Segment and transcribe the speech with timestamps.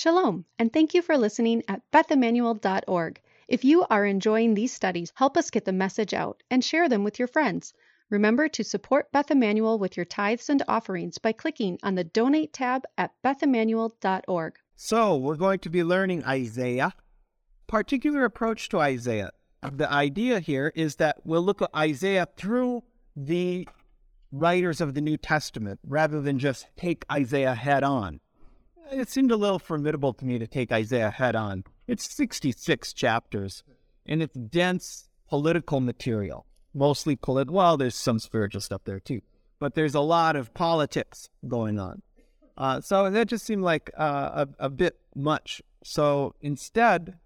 [0.00, 3.20] Shalom, and thank you for listening at bethemmanuel.org.
[3.48, 7.02] If you are enjoying these studies, help us get the message out and share them
[7.02, 7.74] with your friends.
[8.08, 12.52] Remember to support Beth Emmanuel with your tithes and offerings by clicking on the Donate
[12.52, 14.54] tab at bethemmanuel.org.
[14.76, 16.94] So, we're going to be learning Isaiah,
[17.66, 19.32] particular approach to Isaiah.
[19.68, 22.84] The idea here is that we'll look at Isaiah through
[23.16, 23.66] the
[24.30, 28.20] writers of the New Testament rather than just take Isaiah head on.
[28.90, 31.64] It seemed a little formidable to me to take Isaiah head on.
[31.86, 33.62] It's 66 chapters
[34.06, 37.56] and it's dense political material, mostly political.
[37.56, 39.20] Well, there's some spiritual stuff there too,
[39.58, 42.02] but there's a lot of politics going on.
[42.56, 45.62] Uh, so that just seemed like uh, a, a bit much.
[45.84, 47.18] So instead,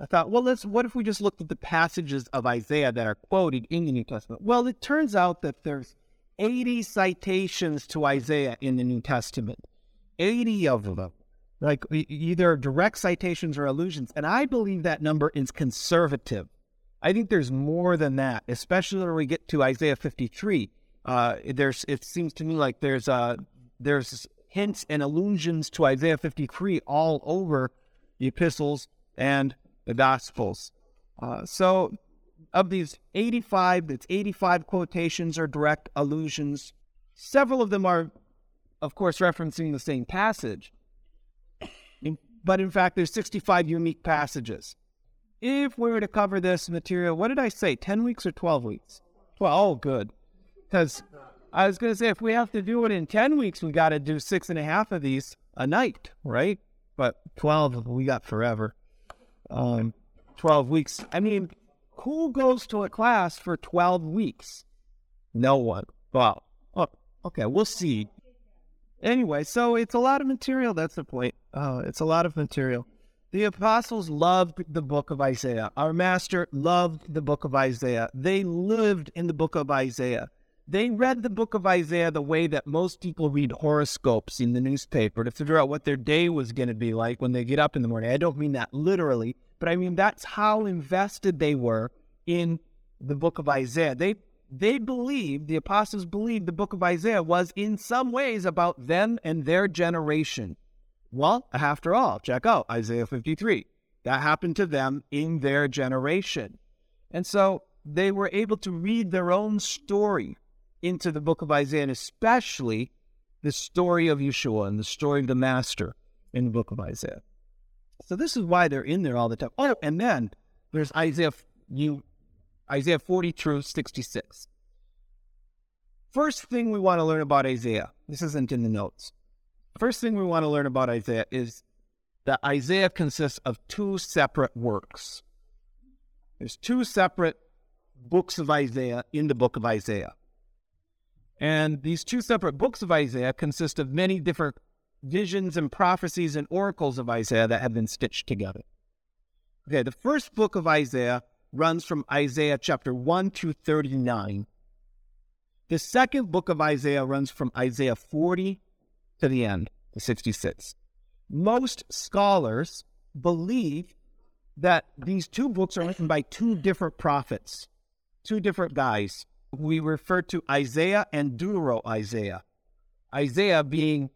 [0.00, 0.64] I thought, well, let's.
[0.64, 3.92] What if we just looked at the passages of Isaiah that are quoted in the
[3.92, 4.42] New Testament?
[4.42, 5.94] Well, it turns out that there's
[6.38, 9.60] 80 citations to Isaiah in the New Testament.
[10.20, 11.12] 80 of them,
[11.60, 14.12] like either direct citations or allusions.
[14.14, 16.48] And I believe that number is conservative.
[17.02, 20.70] I think there's more than that, especially when we get to Isaiah 53.
[21.04, 23.36] Uh, there's, it seems to me like there's, uh,
[23.80, 27.70] there's hints and allusions to Isaiah 53 all over
[28.18, 29.54] the epistles and
[29.86, 30.72] the gospels.
[31.22, 31.92] Uh, so
[32.52, 36.72] of these 85, that's 85 quotations or direct allusions.
[37.14, 38.10] Several of them are,
[38.82, 40.72] of course, referencing the same passage.
[42.44, 44.76] But in fact, there's 65 unique passages.
[45.40, 47.76] If we were to cover this material, what did I say?
[47.76, 49.02] 10 weeks or 12 weeks?
[49.38, 50.10] Well, oh, good.
[50.68, 51.02] Because
[51.52, 53.72] I was going to say, if we have to do it in 10 weeks, we
[53.72, 56.58] got to do six and a half of these a night, right?
[56.96, 58.74] But 12, we got forever.
[59.48, 59.94] Um,
[60.36, 61.04] 12 weeks.
[61.12, 61.50] I mean,
[61.92, 64.64] who goes to a class for 12 weeks?
[65.34, 65.84] No one.
[66.12, 66.42] Well,
[66.74, 66.88] oh,
[67.24, 68.08] okay, we'll see.
[69.02, 70.74] Anyway, so it's a lot of material.
[70.74, 71.34] That's the point.
[71.54, 72.86] Uh, it's a lot of material.
[73.32, 75.70] The apostles loved the book of Isaiah.
[75.76, 78.10] Our master loved the book of Isaiah.
[78.12, 80.28] They lived in the book of Isaiah.
[80.66, 84.60] They read the book of Isaiah the way that most people read horoscopes in the
[84.60, 87.58] newspaper to figure out what their day was going to be like when they get
[87.58, 88.10] up in the morning.
[88.10, 91.90] I don't mean that literally, but I mean that's how invested they were
[92.26, 92.60] in
[93.00, 93.94] the book of Isaiah.
[93.94, 94.16] They
[94.50, 99.18] they believed, the apostles believed the book of Isaiah was in some ways about them
[99.22, 100.56] and their generation.
[101.12, 103.66] Well, after all, check out Isaiah 53.
[104.04, 106.58] That happened to them in their generation.
[107.10, 110.36] And so they were able to read their own story
[110.82, 112.92] into the book of Isaiah, and especially
[113.42, 115.94] the story of Yeshua and the story of the Master
[116.32, 117.22] in the book of Isaiah.
[118.06, 119.50] So this is why they're in there all the time.
[119.58, 120.30] Oh, and then
[120.72, 121.32] there's Isaiah.
[121.68, 122.02] You
[122.70, 124.48] Isaiah 40 through 66.
[126.12, 129.12] First thing we want to learn about Isaiah, this isn't in the notes.
[129.78, 131.62] First thing we want to learn about Isaiah is
[132.24, 135.22] that Isaiah consists of two separate works.
[136.38, 137.38] There's two separate
[137.96, 140.14] books of Isaiah in the book of Isaiah.
[141.38, 144.56] And these two separate books of Isaiah consist of many different
[145.02, 148.62] visions and prophecies and oracles of Isaiah that have been stitched together.
[149.68, 151.22] Okay, the first book of Isaiah
[151.52, 154.46] runs from Isaiah chapter 1 to 39.
[155.68, 158.60] The second book of Isaiah runs from Isaiah 40
[159.20, 160.74] to the end, to 66.
[161.28, 162.84] Most scholars
[163.18, 163.94] believe
[164.56, 167.68] that these two books are written by two different prophets,
[168.24, 169.26] two different guys.
[169.52, 172.44] We refer to Isaiah and Deutero Isaiah.
[173.14, 174.10] Isaiah being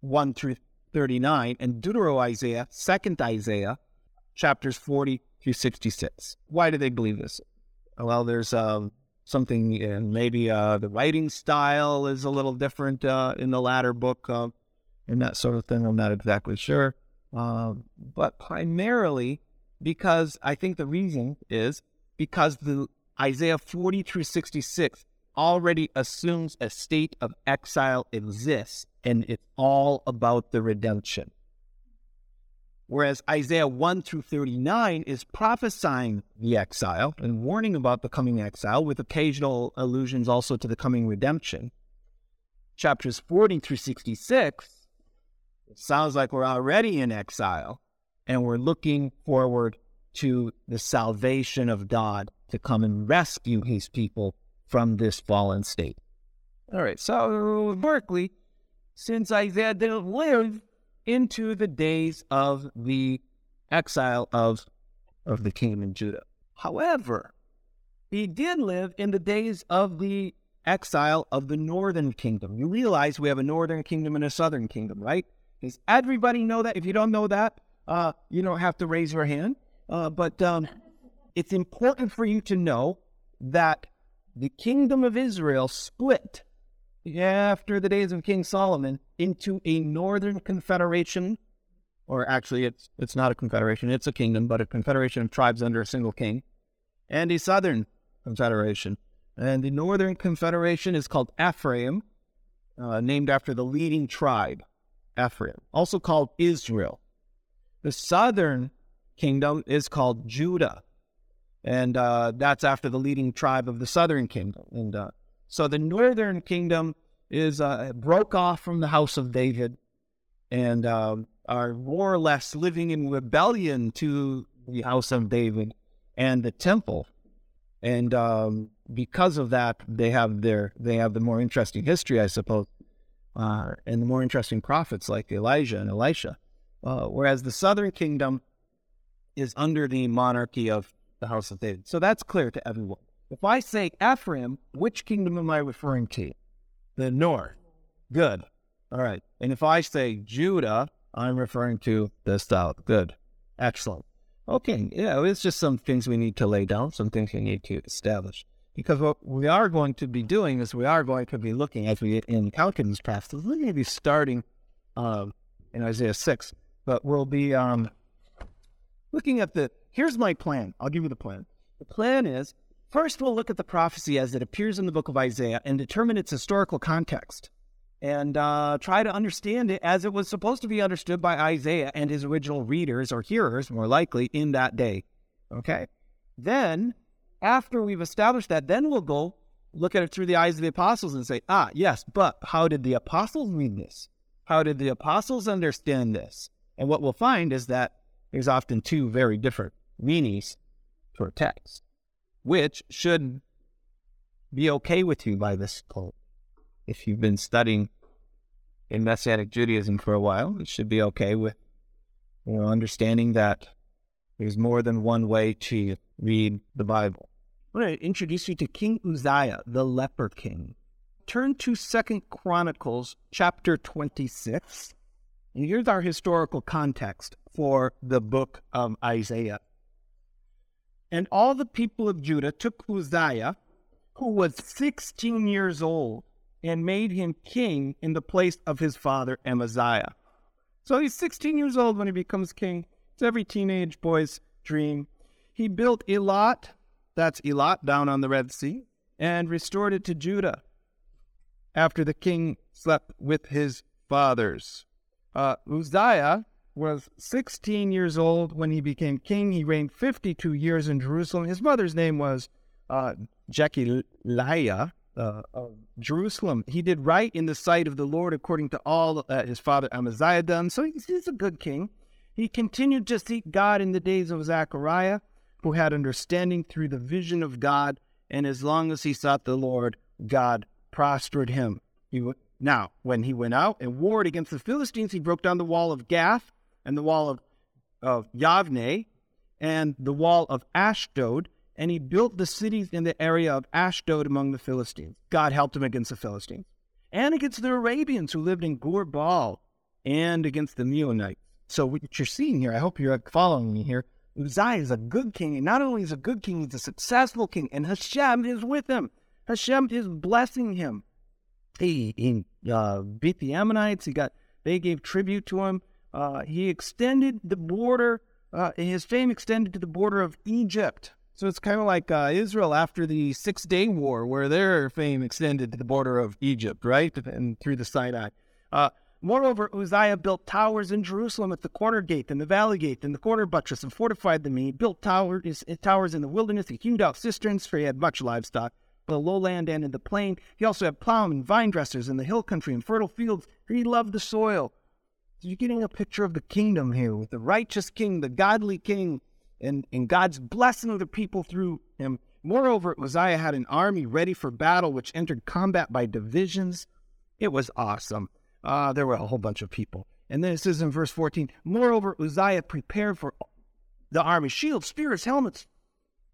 [0.00, 0.56] 1 through
[0.92, 3.78] 39, and Deutero Isaiah, second Isaiah,
[4.34, 6.36] chapters 40 through 66.
[6.48, 7.40] Why do they believe this?
[7.98, 8.92] Well, there's um,
[9.24, 13.92] something, in maybe uh, the writing style is a little different uh, in the latter
[13.92, 14.48] book uh,
[15.06, 15.86] and that sort of thing.
[15.86, 16.96] I'm not exactly sure.
[17.32, 19.40] Um, but primarily
[19.82, 21.82] because I think the reason is
[22.16, 22.86] because the
[23.20, 25.04] Isaiah 40 through 66
[25.36, 31.30] already assumes a state of exile exists and it's all about the redemption.
[32.86, 38.84] Whereas Isaiah 1 through 39 is prophesying the exile and warning about the coming exile
[38.84, 41.70] with occasional allusions also to the coming redemption.
[42.76, 44.86] Chapters 40 through 66,
[45.68, 47.80] it sounds like we're already in exile
[48.26, 49.78] and we're looking forward
[50.14, 54.34] to the salvation of God to come and rescue his people
[54.66, 55.96] from this fallen state.
[56.72, 58.32] All right, so Berkeley,
[58.94, 60.60] since Isaiah didn't live
[61.06, 63.20] into the days of the
[63.70, 64.66] exile of,
[65.26, 66.22] of the kingdom in Judah.
[66.54, 67.34] However,
[68.10, 70.34] he did live in the days of the
[70.66, 72.56] exile of the northern kingdom.
[72.56, 75.26] You realize we have a northern kingdom and a southern kingdom, right?
[75.60, 76.76] Does everybody know that?
[76.76, 79.56] If you don't know that, uh, you don't have to raise your hand.
[79.88, 80.68] Uh, but um,
[81.34, 82.98] it's important for you to know
[83.40, 83.86] that
[84.34, 86.42] the kingdom of Israel split
[87.16, 91.38] after the days of King Solomon into a northern confederation,
[92.06, 95.62] or actually, it's it's not a confederation; it's a kingdom, but a confederation of tribes
[95.62, 96.42] under a single king,
[97.08, 97.86] and a southern
[98.22, 98.98] confederation.
[99.36, 102.02] And the northern confederation is called Ephraim,
[102.78, 104.62] uh, named after the leading tribe,
[105.18, 107.00] Ephraim, also called Israel.
[107.82, 108.70] The southern
[109.16, 110.82] kingdom is called Judah,
[111.62, 114.64] and uh, that's after the leading tribe of the southern kingdom.
[114.70, 115.10] And uh,
[115.54, 116.96] so the northern kingdom
[117.30, 119.78] is uh, broke off from the house of David,
[120.50, 125.72] and um, are more or less living in rebellion to the house of David
[126.16, 127.06] and the temple.
[127.84, 132.26] And um, because of that, they have their they have the more interesting history, I
[132.26, 132.66] suppose,
[133.36, 136.36] uh, and the more interesting prophets like Elijah and Elisha.
[136.82, 138.42] Uh, whereas the southern kingdom
[139.36, 141.86] is under the monarchy of the house of David.
[141.86, 143.03] So that's clear to everyone.
[143.30, 146.32] If I say Ephraim, which kingdom am I referring to?
[146.96, 147.52] The north.
[148.12, 148.44] Good.
[148.92, 149.22] All right.
[149.40, 152.84] And if I say Judah, I'm referring to the south.
[152.84, 153.14] Good.
[153.58, 154.04] Excellent.
[154.48, 154.88] Okay.
[154.92, 157.80] Yeah, it's just some things we need to lay down, some things we need to
[157.84, 158.46] establish.
[158.74, 161.86] Because what we are going to be doing is we are going to be looking
[161.86, 163.44] as we encounter these passages.
[163.44, 164.44] We're going to be starting
[164.96, 165.32] um,
[165.72, 166.54] in Isaiah 6
[166.84, 167.90] but we'll be um,
[169.12, 169.70] looking at the.
[169.90, 170.74] Here's my plan.
[170.80, 171.46] I'll give you the plan.
[171.78, 172.54] The plan is
[172.94, 175.76] first we'll look at the prophecy as it appears in the book of Isaiah and
[175.76, 177.50] determine its historical context
[178.00, 181.90] and uh, try to understand it as it was supposed to be understood by Isaiah
[181.92, 185.02] and his original readers or hearers, more likely, in that day.
[185.52, 185.88] Okay?
[186.38, 186.94] Then,
[187.42, 189.34] after we've established that, then we'll go
[189.72, 192.68] look at it through the eyes of the apostles and say, ah, yes, but how
[192.68, 194.08] did the apostles read this?
[194.44, 196.48] How did the apostles understand this?
[196.78, 197.90] And what we'll find is that
[198.30, 200.58] there's often two very different meanings
[201.12, 201.82] for a text,
[202.44, 203.40] which should
[204.52, 206.14] be okay with you by this point.
[206.86, 207.88] If you've been studying
[208.88, 211.56] in Messianic Judaism for a while, it should be okay with
[212.46, 213.68] you know understanding that
[214.38, 217.28] there's more than one way to read the Bible.
[217.74, 220.74] I'm going to introduce you to King Uzziah, the leper king.
[221.26, 224.94] Turn to Second Chronicles chapter 26.
[225.54, 229.60] And here's our historical context for the book of Isaiah.
[231.14, 233.56] And all the people of Judah took Uzziah,
[234.14, 236.24] who was 16 years old,
[236.60, 240.16] and made him king in the place of his father Amaziah.
[240.82, 242.84] So he's 16 years old when he becomes king.
[243.12, 245.06] It's every teenage boy's dream.
[245.52, 246.70] He built Elat,
[247.14, 248.82] that's Elat down on the Red Sea,
[249.16, 250.62] and restored it to Judah
[251.76, 254.84] after the king slept with his fathers.
[255.32, 259.52] Uh, Uzziah was 16 years old when he became king.
[259.52, 261.44] He reigned 52 years in Jerusalem.
[261.44, 262.48] His mother's name was
[262.90, 263.14] uh,
[263.48, 266.64] Jechiliah uh, of Jerusalem.
[266.66, 270.42] He did right in the sight of the Lord according to all his father Amaziah
[270.42, 270.70] done.
[270.70, 271.90] So he's, he's a good king.
[272.34, 275.20] He continued to seek God in the days of Zechariah,
[275.62, 278.00] who had understanding through the vision of God.
[278.28, 281.80] And as long as he sought the Lord, God prospered him.
[282.10, 282.28] He,
[282.58, 285.92] now, when he went out and warred against the Philistines, he broke down the wall
[285.92, 286.50] of Gath
[286.84, 287.40] and the wall of,
[288.02, 289.06] of Yavne
[289.60, 294.26] and the wall of Ashdod, and he built the cities in the area of Ashdod
[294.26, 295.16] among the Philistines.
[295.30, 296.66] God helped him against the Philistines
[297.12, 299.60] and against the Arabians who lived in Gur Baal
[300.04, 301.36] and against the Meunites.
[301.68, 304.04] So what you're seeing here, I hope you're following me here.
[304.38, 307.46] Uzziah is a good king, and not only is a good king, he's a successful
[307.46, 309.10] king, and Hashem is with him.
[309.46, 311.04] Hashem is blessing him.
[311.78, 314.04] He, he uh, beat the Ammonites.
[314.04, 314.32] He got
[314.64, 315.82] they gave tribute to him.
[316.14, 318.22] Uh, he extended the border.
[318.52, 321.12] Uh, his fame extended to the border of Egypt.
[321.34, 325.24] So it's kind of like uh, Israel after the Six Day War, where their fame
[325.24, 328.28] extended to the border of Egypt, right, and through the Sinai.
[328.70, 328.90] Uh,
[329.20, 333.12] moreover, Uzziah built towers in Jerusalem at the corner gate and the valley gate and
[333.12, 334.56] the corner buttress and fortified them.
[334.56, 336.68] He built towers, towers in the wilderness.
[336.68, 338.72] He hewed out cisterns, for he had much livestock
[339.06, 340.38] the lowland and in the plain.
[340.56, 343.46] He also had plowmen, vine dressers in the hill country and fertile fields.
[343.68, 344.72] He loved the soil.
[345.44, 349.20] You're getting a picture of the kingdom here with the righteous king, the godly king,
[349.60, 352.18] and, and God's blessing the people through him.
[352.42, 356.86] Moreover, Uzziah had an army ready for battle, which entered combat by divisions.
[357.38, 358.30] It was awesome.
[358.62, 360.06] Uh, there were a whole bunch of people.
[360.30, 363.34] And then it says in verse 14, Moreover, Uzziah prepared for
[364.10, 365.66] the army shields, spears, helmets,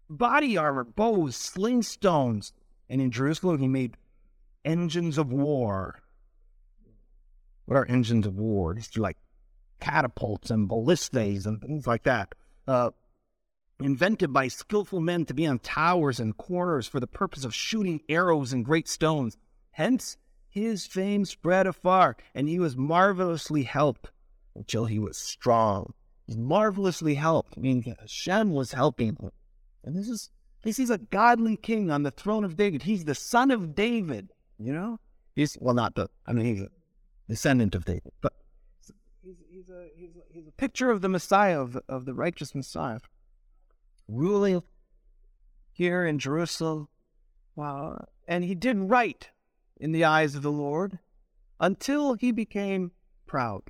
[0.09, 2.53] body armor, bows, sling stones,
[2.89, 3.97] and in Jerusalem, he made
[4.63, 5.99] engines of war.
[7.71, 8.73] What are engines of war?
[8.73, 9.15] Are like
[9.79, 12.35] catapults and ballistas and things like that.
[12.67, 12.89] Uh,
[13.79, 18.01] invented by skillful men to be on towers and corners for the purpose of shooting
[18.09, 19.37] arrows and great stones.
[19.71, 20.17] Hence,
[20.49, 24.11] his fame spread afar, and he was marvelously helped
[24.53, 25.93] until he was strong.
[26.27, 27.53] He's marvelously helped.
[27.55, 29.31] I mean, Hashem was helping him.
[29.85, 30.29] And this is
[30.63, 32.83] this is a godly king on the throne of David.
[32.83, 34.99] He's the son of David, you know?
[35.35, 36.67] He's well not the I mean he's
[37.31, 38.33] descendant of David, but
[39.23, 42.13] he's, he's, a, he's, a, he's a picture of the Messiah, of the, of the
[42.13, 42.99] righteous Messiah
[44.09, 44.61] ruling
[45.71, 46.89] here in Jerusalem.
[47.55, 48.05] Wow.
[48.27, 49.29] And he did right
[49.79, 50.99] in the eyes of the Lord
[51.57, 52.91] until he became
[53.25, 53.63] proud.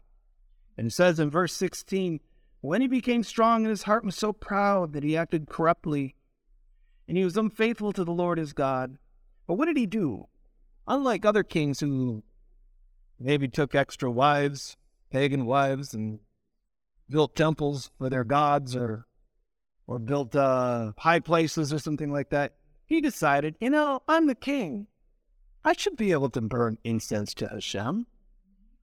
[0.75, 2.19] And it says in verse 16,
[2.61, 6.15] when he became strong and his heart was so proud that he acted corruptly,
[7.07, 8.97] and he was unfaithful to the Lord his God.
[9.45, 10.29] But what did he do?
[10.87, 12.23] Unlike other kings who
[13.21, 14.77] maybe took extra wives,
[15.11, 16.19] pagan wives, and
[17.09, 19.05] built temples for their gods or
[19.87, 22.53] or built uh, high places or something like that.
[22.85, 24.87] He decided, you know, I'm the king.
[25.63, 28.07] I should be able to burn incense to Hashem.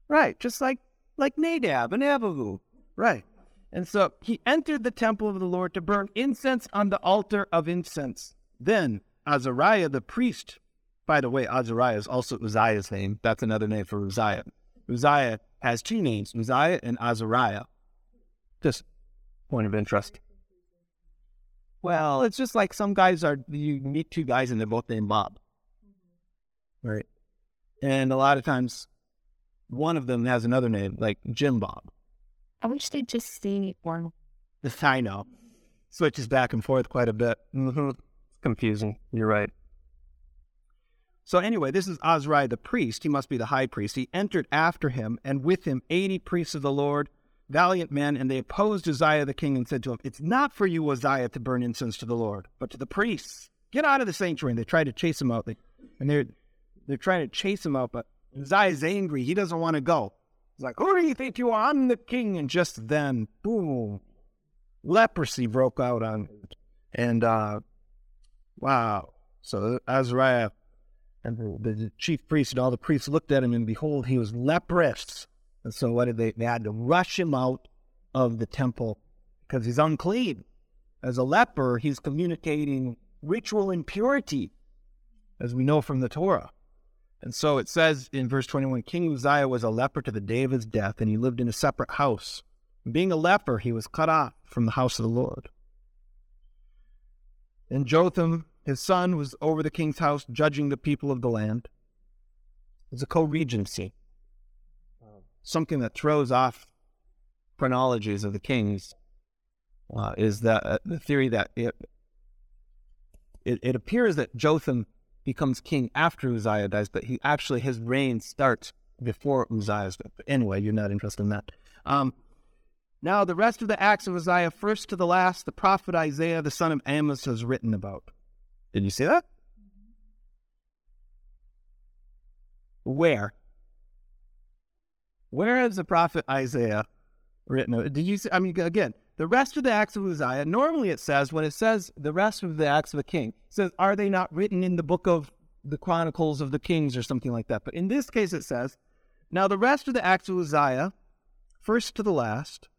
[0.07, 0.79] Right, just like
[1.17, 2.59] like Nadab and Abihu.
[2.95, 3.23] Right.
[3.71, 7.47] And so he entered the temple of the Lord to burn incense on the altar
[7.51, 8.35] of incense.
[8.59, 10.59] Then Azariah the priest,
[11.09, 13.17] by the way, Azariah is also Uzziah's name.
[13.23, 14.43] That's another name for Uzziah.
[14.87, 17.63] Uzziah has two names, Uzziah and Azariah.
[18.61, 18.83] Just
[19.49, 20.19] point of interest.
[21.81, 25.09] Well, it's just like some guys are, you meet two guys and they're both named
[25.09, 25.39] Bob.
[26.83, 27.07] Right.
[27.81, 28.87] And a lot of times
[29.67, 31.85] one of them has another name, like Jim Bob.
[32.61, 34.11] I wish they'd just say one.
[34.83, 35.25] I know.
[35.89, 37.39] Switches back and forth quite a bit.
[37.55, 37.89] Mm-hmm.
[37.89, 37.99] It's
[38.43, 38.99] confusing.
[39.11, 39.49] You're right.
[41.29, 43.03] So anyway, this is Azariah the priest.
[43.03, 43.95] He must be the high priest.
[43.95, 47.07] He entered after him, and with him eighty priests of the Lord,
[47.51, 50.65] valiant men, and they opposed Uzziah the king and said to him, It's not for
[50.65, 53.51] you, Uzziah, to burn incense to the Lord, but to the priests.
[53.69, 54.53] Get out of the sanctuary.
[54.53, 55.45] And they tried to chase him out.
[55.45, 55.55] They,
[55.99, 56.25] and they're
[56.87, 59.23] they're trying to chase him out, but Uzziah's angry.
[59.23, 60.13] He doesn't want to go.
[60.57, 61.69] He's like, Who do you think you are?
[61.69, 62.39] I'm the king.
[62.39, 64.01] And just then, boom,
[64.83, 66.47] leprosy broke out on him.
[66.91, 67.59] And uh
[68.57, 69.13] wow.
[69.43, 70.49] So Azariah
[71.23, 74.33] and the, chief priest and all the priests looked at him, and behold, he was
[74.33, 75.27] leprous.
[75.63, 76.31] And so what did they?
[76.31, 77.67] They had to rush him out
[78.15, 78.99] of the temple
[79.47, 80.45] because he's unclean.
[81.03, 84.51] As a leper, he's communicating ritual impurity,
[85.39, 86.51] as we know from the Torah.
[87.21, 90.43] And so it says in verse 21 King Uzziah was a leper to the day
[90.43, 92.43] of his death, and he lived in a separate house.
[92.89, 95.49] Being a leper, he was cut off from the house of the Lord.
[97.69, 101.67] And Jotham, his son, was over the king's house, judging the people of the land.
[102.91, 103.93] It's a co regency
[105.49, 106.67] something that throws off
[107.57, 108.93] chronologies of the kings
[109.95, 111.75] uh, is that uh, the theory that it,
[113.43, 114.85] it, it appears that Jotham
[115.23, 120.11] becomes king after Uzziah dies, but he actually his reign starts before Uzziah's death.
[120.15, 121.51] But anyway, you're not interested in that.
[121.85, 122.13] Um,
[123.01, 126.41] now, the rest of the acts of Uzziah, first to the last, the prophet Isaiah,
[126.41, 128.03] the son of Amos, has written about.
[128.73, 129.25] Did you see that?
[132.83, 133.33] Where?
[135.29, 136.85] Where is the prophet Isaiah
[137.47, 137.73] written?
[137.73, 138.29] Uh, did you see?
[138.31, 141.53] I mean, again, the rest of the acts of Uzziah, normally it says, when it
[141.53, 144.75] says the rest of the acts of a king, says, are they not written in
[144.75, 145.31] the book of
[145.63, 147.63] the Chronicles of the Kings or something like that?
[147.65, 148.77] But in this case, it says,
[149.29, 150.93] now the rest of the acts of Uzziah,
[151.59, 152.69] first to the last,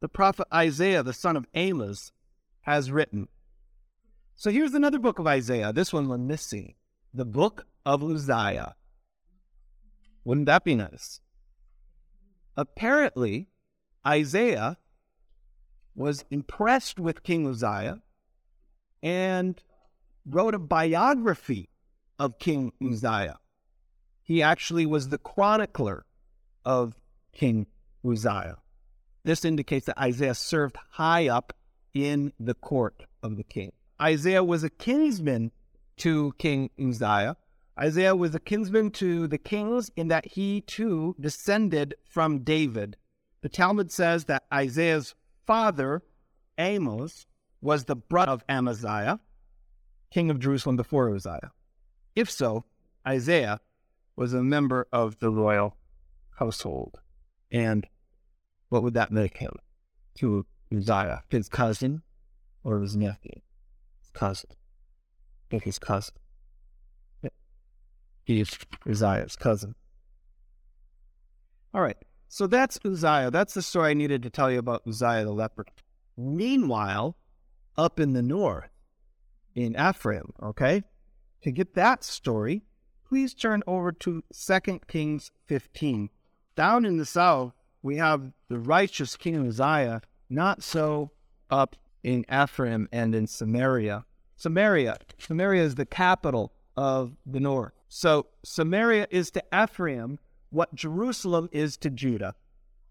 [0.00, 2.12] the prophet Isaiah, the son of Amos,
[2.62, 3.28] has written.
[4.40, 5.70] So here's another book of Isaiah.
[5.70, 6.72] This one we're missing.
[7.12, 8.74] The book of Uzziah.
[10.24, 11.20] Wouldn't that be nice?
[12.56, 13.48] apparently
[14.06, 14.78] Isaiah
[15.94, 18.00] was impressed with King Uzziah
[19.02, 19.62] and
[20.24, 21.68] wrote a biography
[22.18, 23.38] of King Uzziah.
[24.22, 26.06] He actually was the chronicler
[26.64, 26.96] of
[27.34, 27.66] King
[28.02, 28.56] Uzziah.
[29.22, 31.52] This indicates that Isaiah served high up
[31.92, 33.72] in the court of the king.
[34.00, 35.52] Isaiah was a kinsman
[35.98, 37.36] to King Uzziah,
[37.80, 42.98] Isaiah was a kinsman to the kings in that he too descended from David.
[43.40, 45.14] The Talmud says that Isaiah's
[45.46, 46.02] father,
[46.58, 47.26] Amos,
[47.62, 49.18] was the brother of Amaziah,
[50.10, 51.52] king of Jerusalem before Uzziah.
[52.14, 52.64] If so,
[53.08, 53.60] Isaiah
[54.14, 55.76] was a member of the royal
[56.38, 57.00] household.
[57.50, 57.86] And
[58.68, 59.52] what would that make him
[60.16, 61.22] to Uzziah?
[61.30, 62.02] His cousin
[62.62, 63.40] or his nephew?
[64.12, 64.50] Cousin.
[64.52, 64.56] I
[65.50, 66.14] think his cousin.
[68.24, 68.56] He's
[68.88, 69.74] Uzziah's cousin.
[71.74, 71.96] All right.
[72.28, 73.30] So that's Uzziah.
[73.32, 75.66] That's the story I needed to tell you about Uzziah the leper.
[76.16, 77.16] Meanwhile,
[77.76, 78.70] up in the north,
[79.54, 80.84] in Ephraim, okay?
[81.42, 82.62] To get that story,
[83.08, 86.10] please turn over to 2 Kings 15.
[86.54, 91.10] Down in the south, we have the righteous King Uzziah, not so
[91.50, 94.04] up in Ephraim and in Samaria.
[94.36, 97.72] Samaria, Samaria is the capital of the north.
[97.88, 100.18] So Samaria is to Ephraim
[100.50, 102.34] what Jerusalem is to Judah.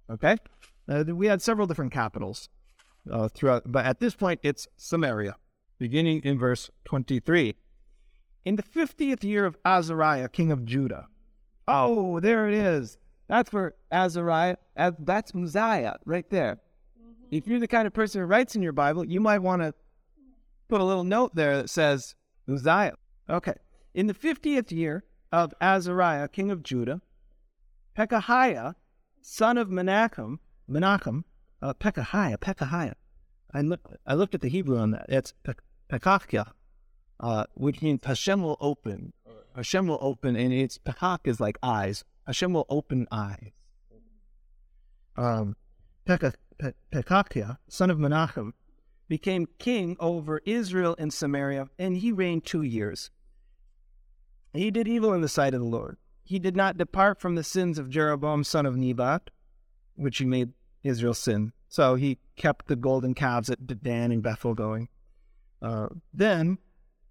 [0.10, 0.38] Okay?
[0.88, 2.50] Uh, we had several different capitals
[3.12, 5.36] uh, throughout, but at this point it's Samaria,
[5.78, 7.56] beginning in verse 23.
[8.46, 11.08] In the 50th year of Azariah, king of Judah.
[11.68, 12.98] Oh, there it is.
[13.28, 14.58] That's for Azariah.
[14.76, 16.60] That's Uzziah right there.
[17.32, 19.74] If you're the kind of person who writes in your Bible, you might want to
[20.68, 22.16] put a little note there that says
[22.48, 22.96] Uzziah.
[23.30, 23.54] Okay.
[23.94, 27.02] In the 50th year of Azariah, king of Judah,
[27.98, 28.76] Pekahiah,
[29.22, 31.24] son of Menachem, Menachem,
[31.62, 32.94] uh, Pekahiah, Pekahiah.
[33.54, 35.06] I, look, I looked at the Hebrew on that.
[35.10, 35.54] It's Pe-
[35.92, 36.52] Pekahiah,
[37.20, 39.14] uh, which means Hashem will open.
[39.56, 42.04] Hashem will open, and it's Pekach is like eyes.
[42.26, 43.52] Hashem will open eyes.
[45.18, 45.56] Um,
[46.06, 48.54] Pekah, Pe- Pekahiah, son of Menachem,
[49.08, 53.10] became king over Israel and Samaria, and he reigned two years.
[54.54, 55.98] He did evil in the sight of the Lord.
[56.24, 59.32] He did not depart from the sins of Jeroboam, son of Nebat,
[59.96, 61.54] which he made Israel sin.
[61.68, 64.90] So he kept the golden calves at Dan and Bethel going.
[65.62, 66.58] Uh, then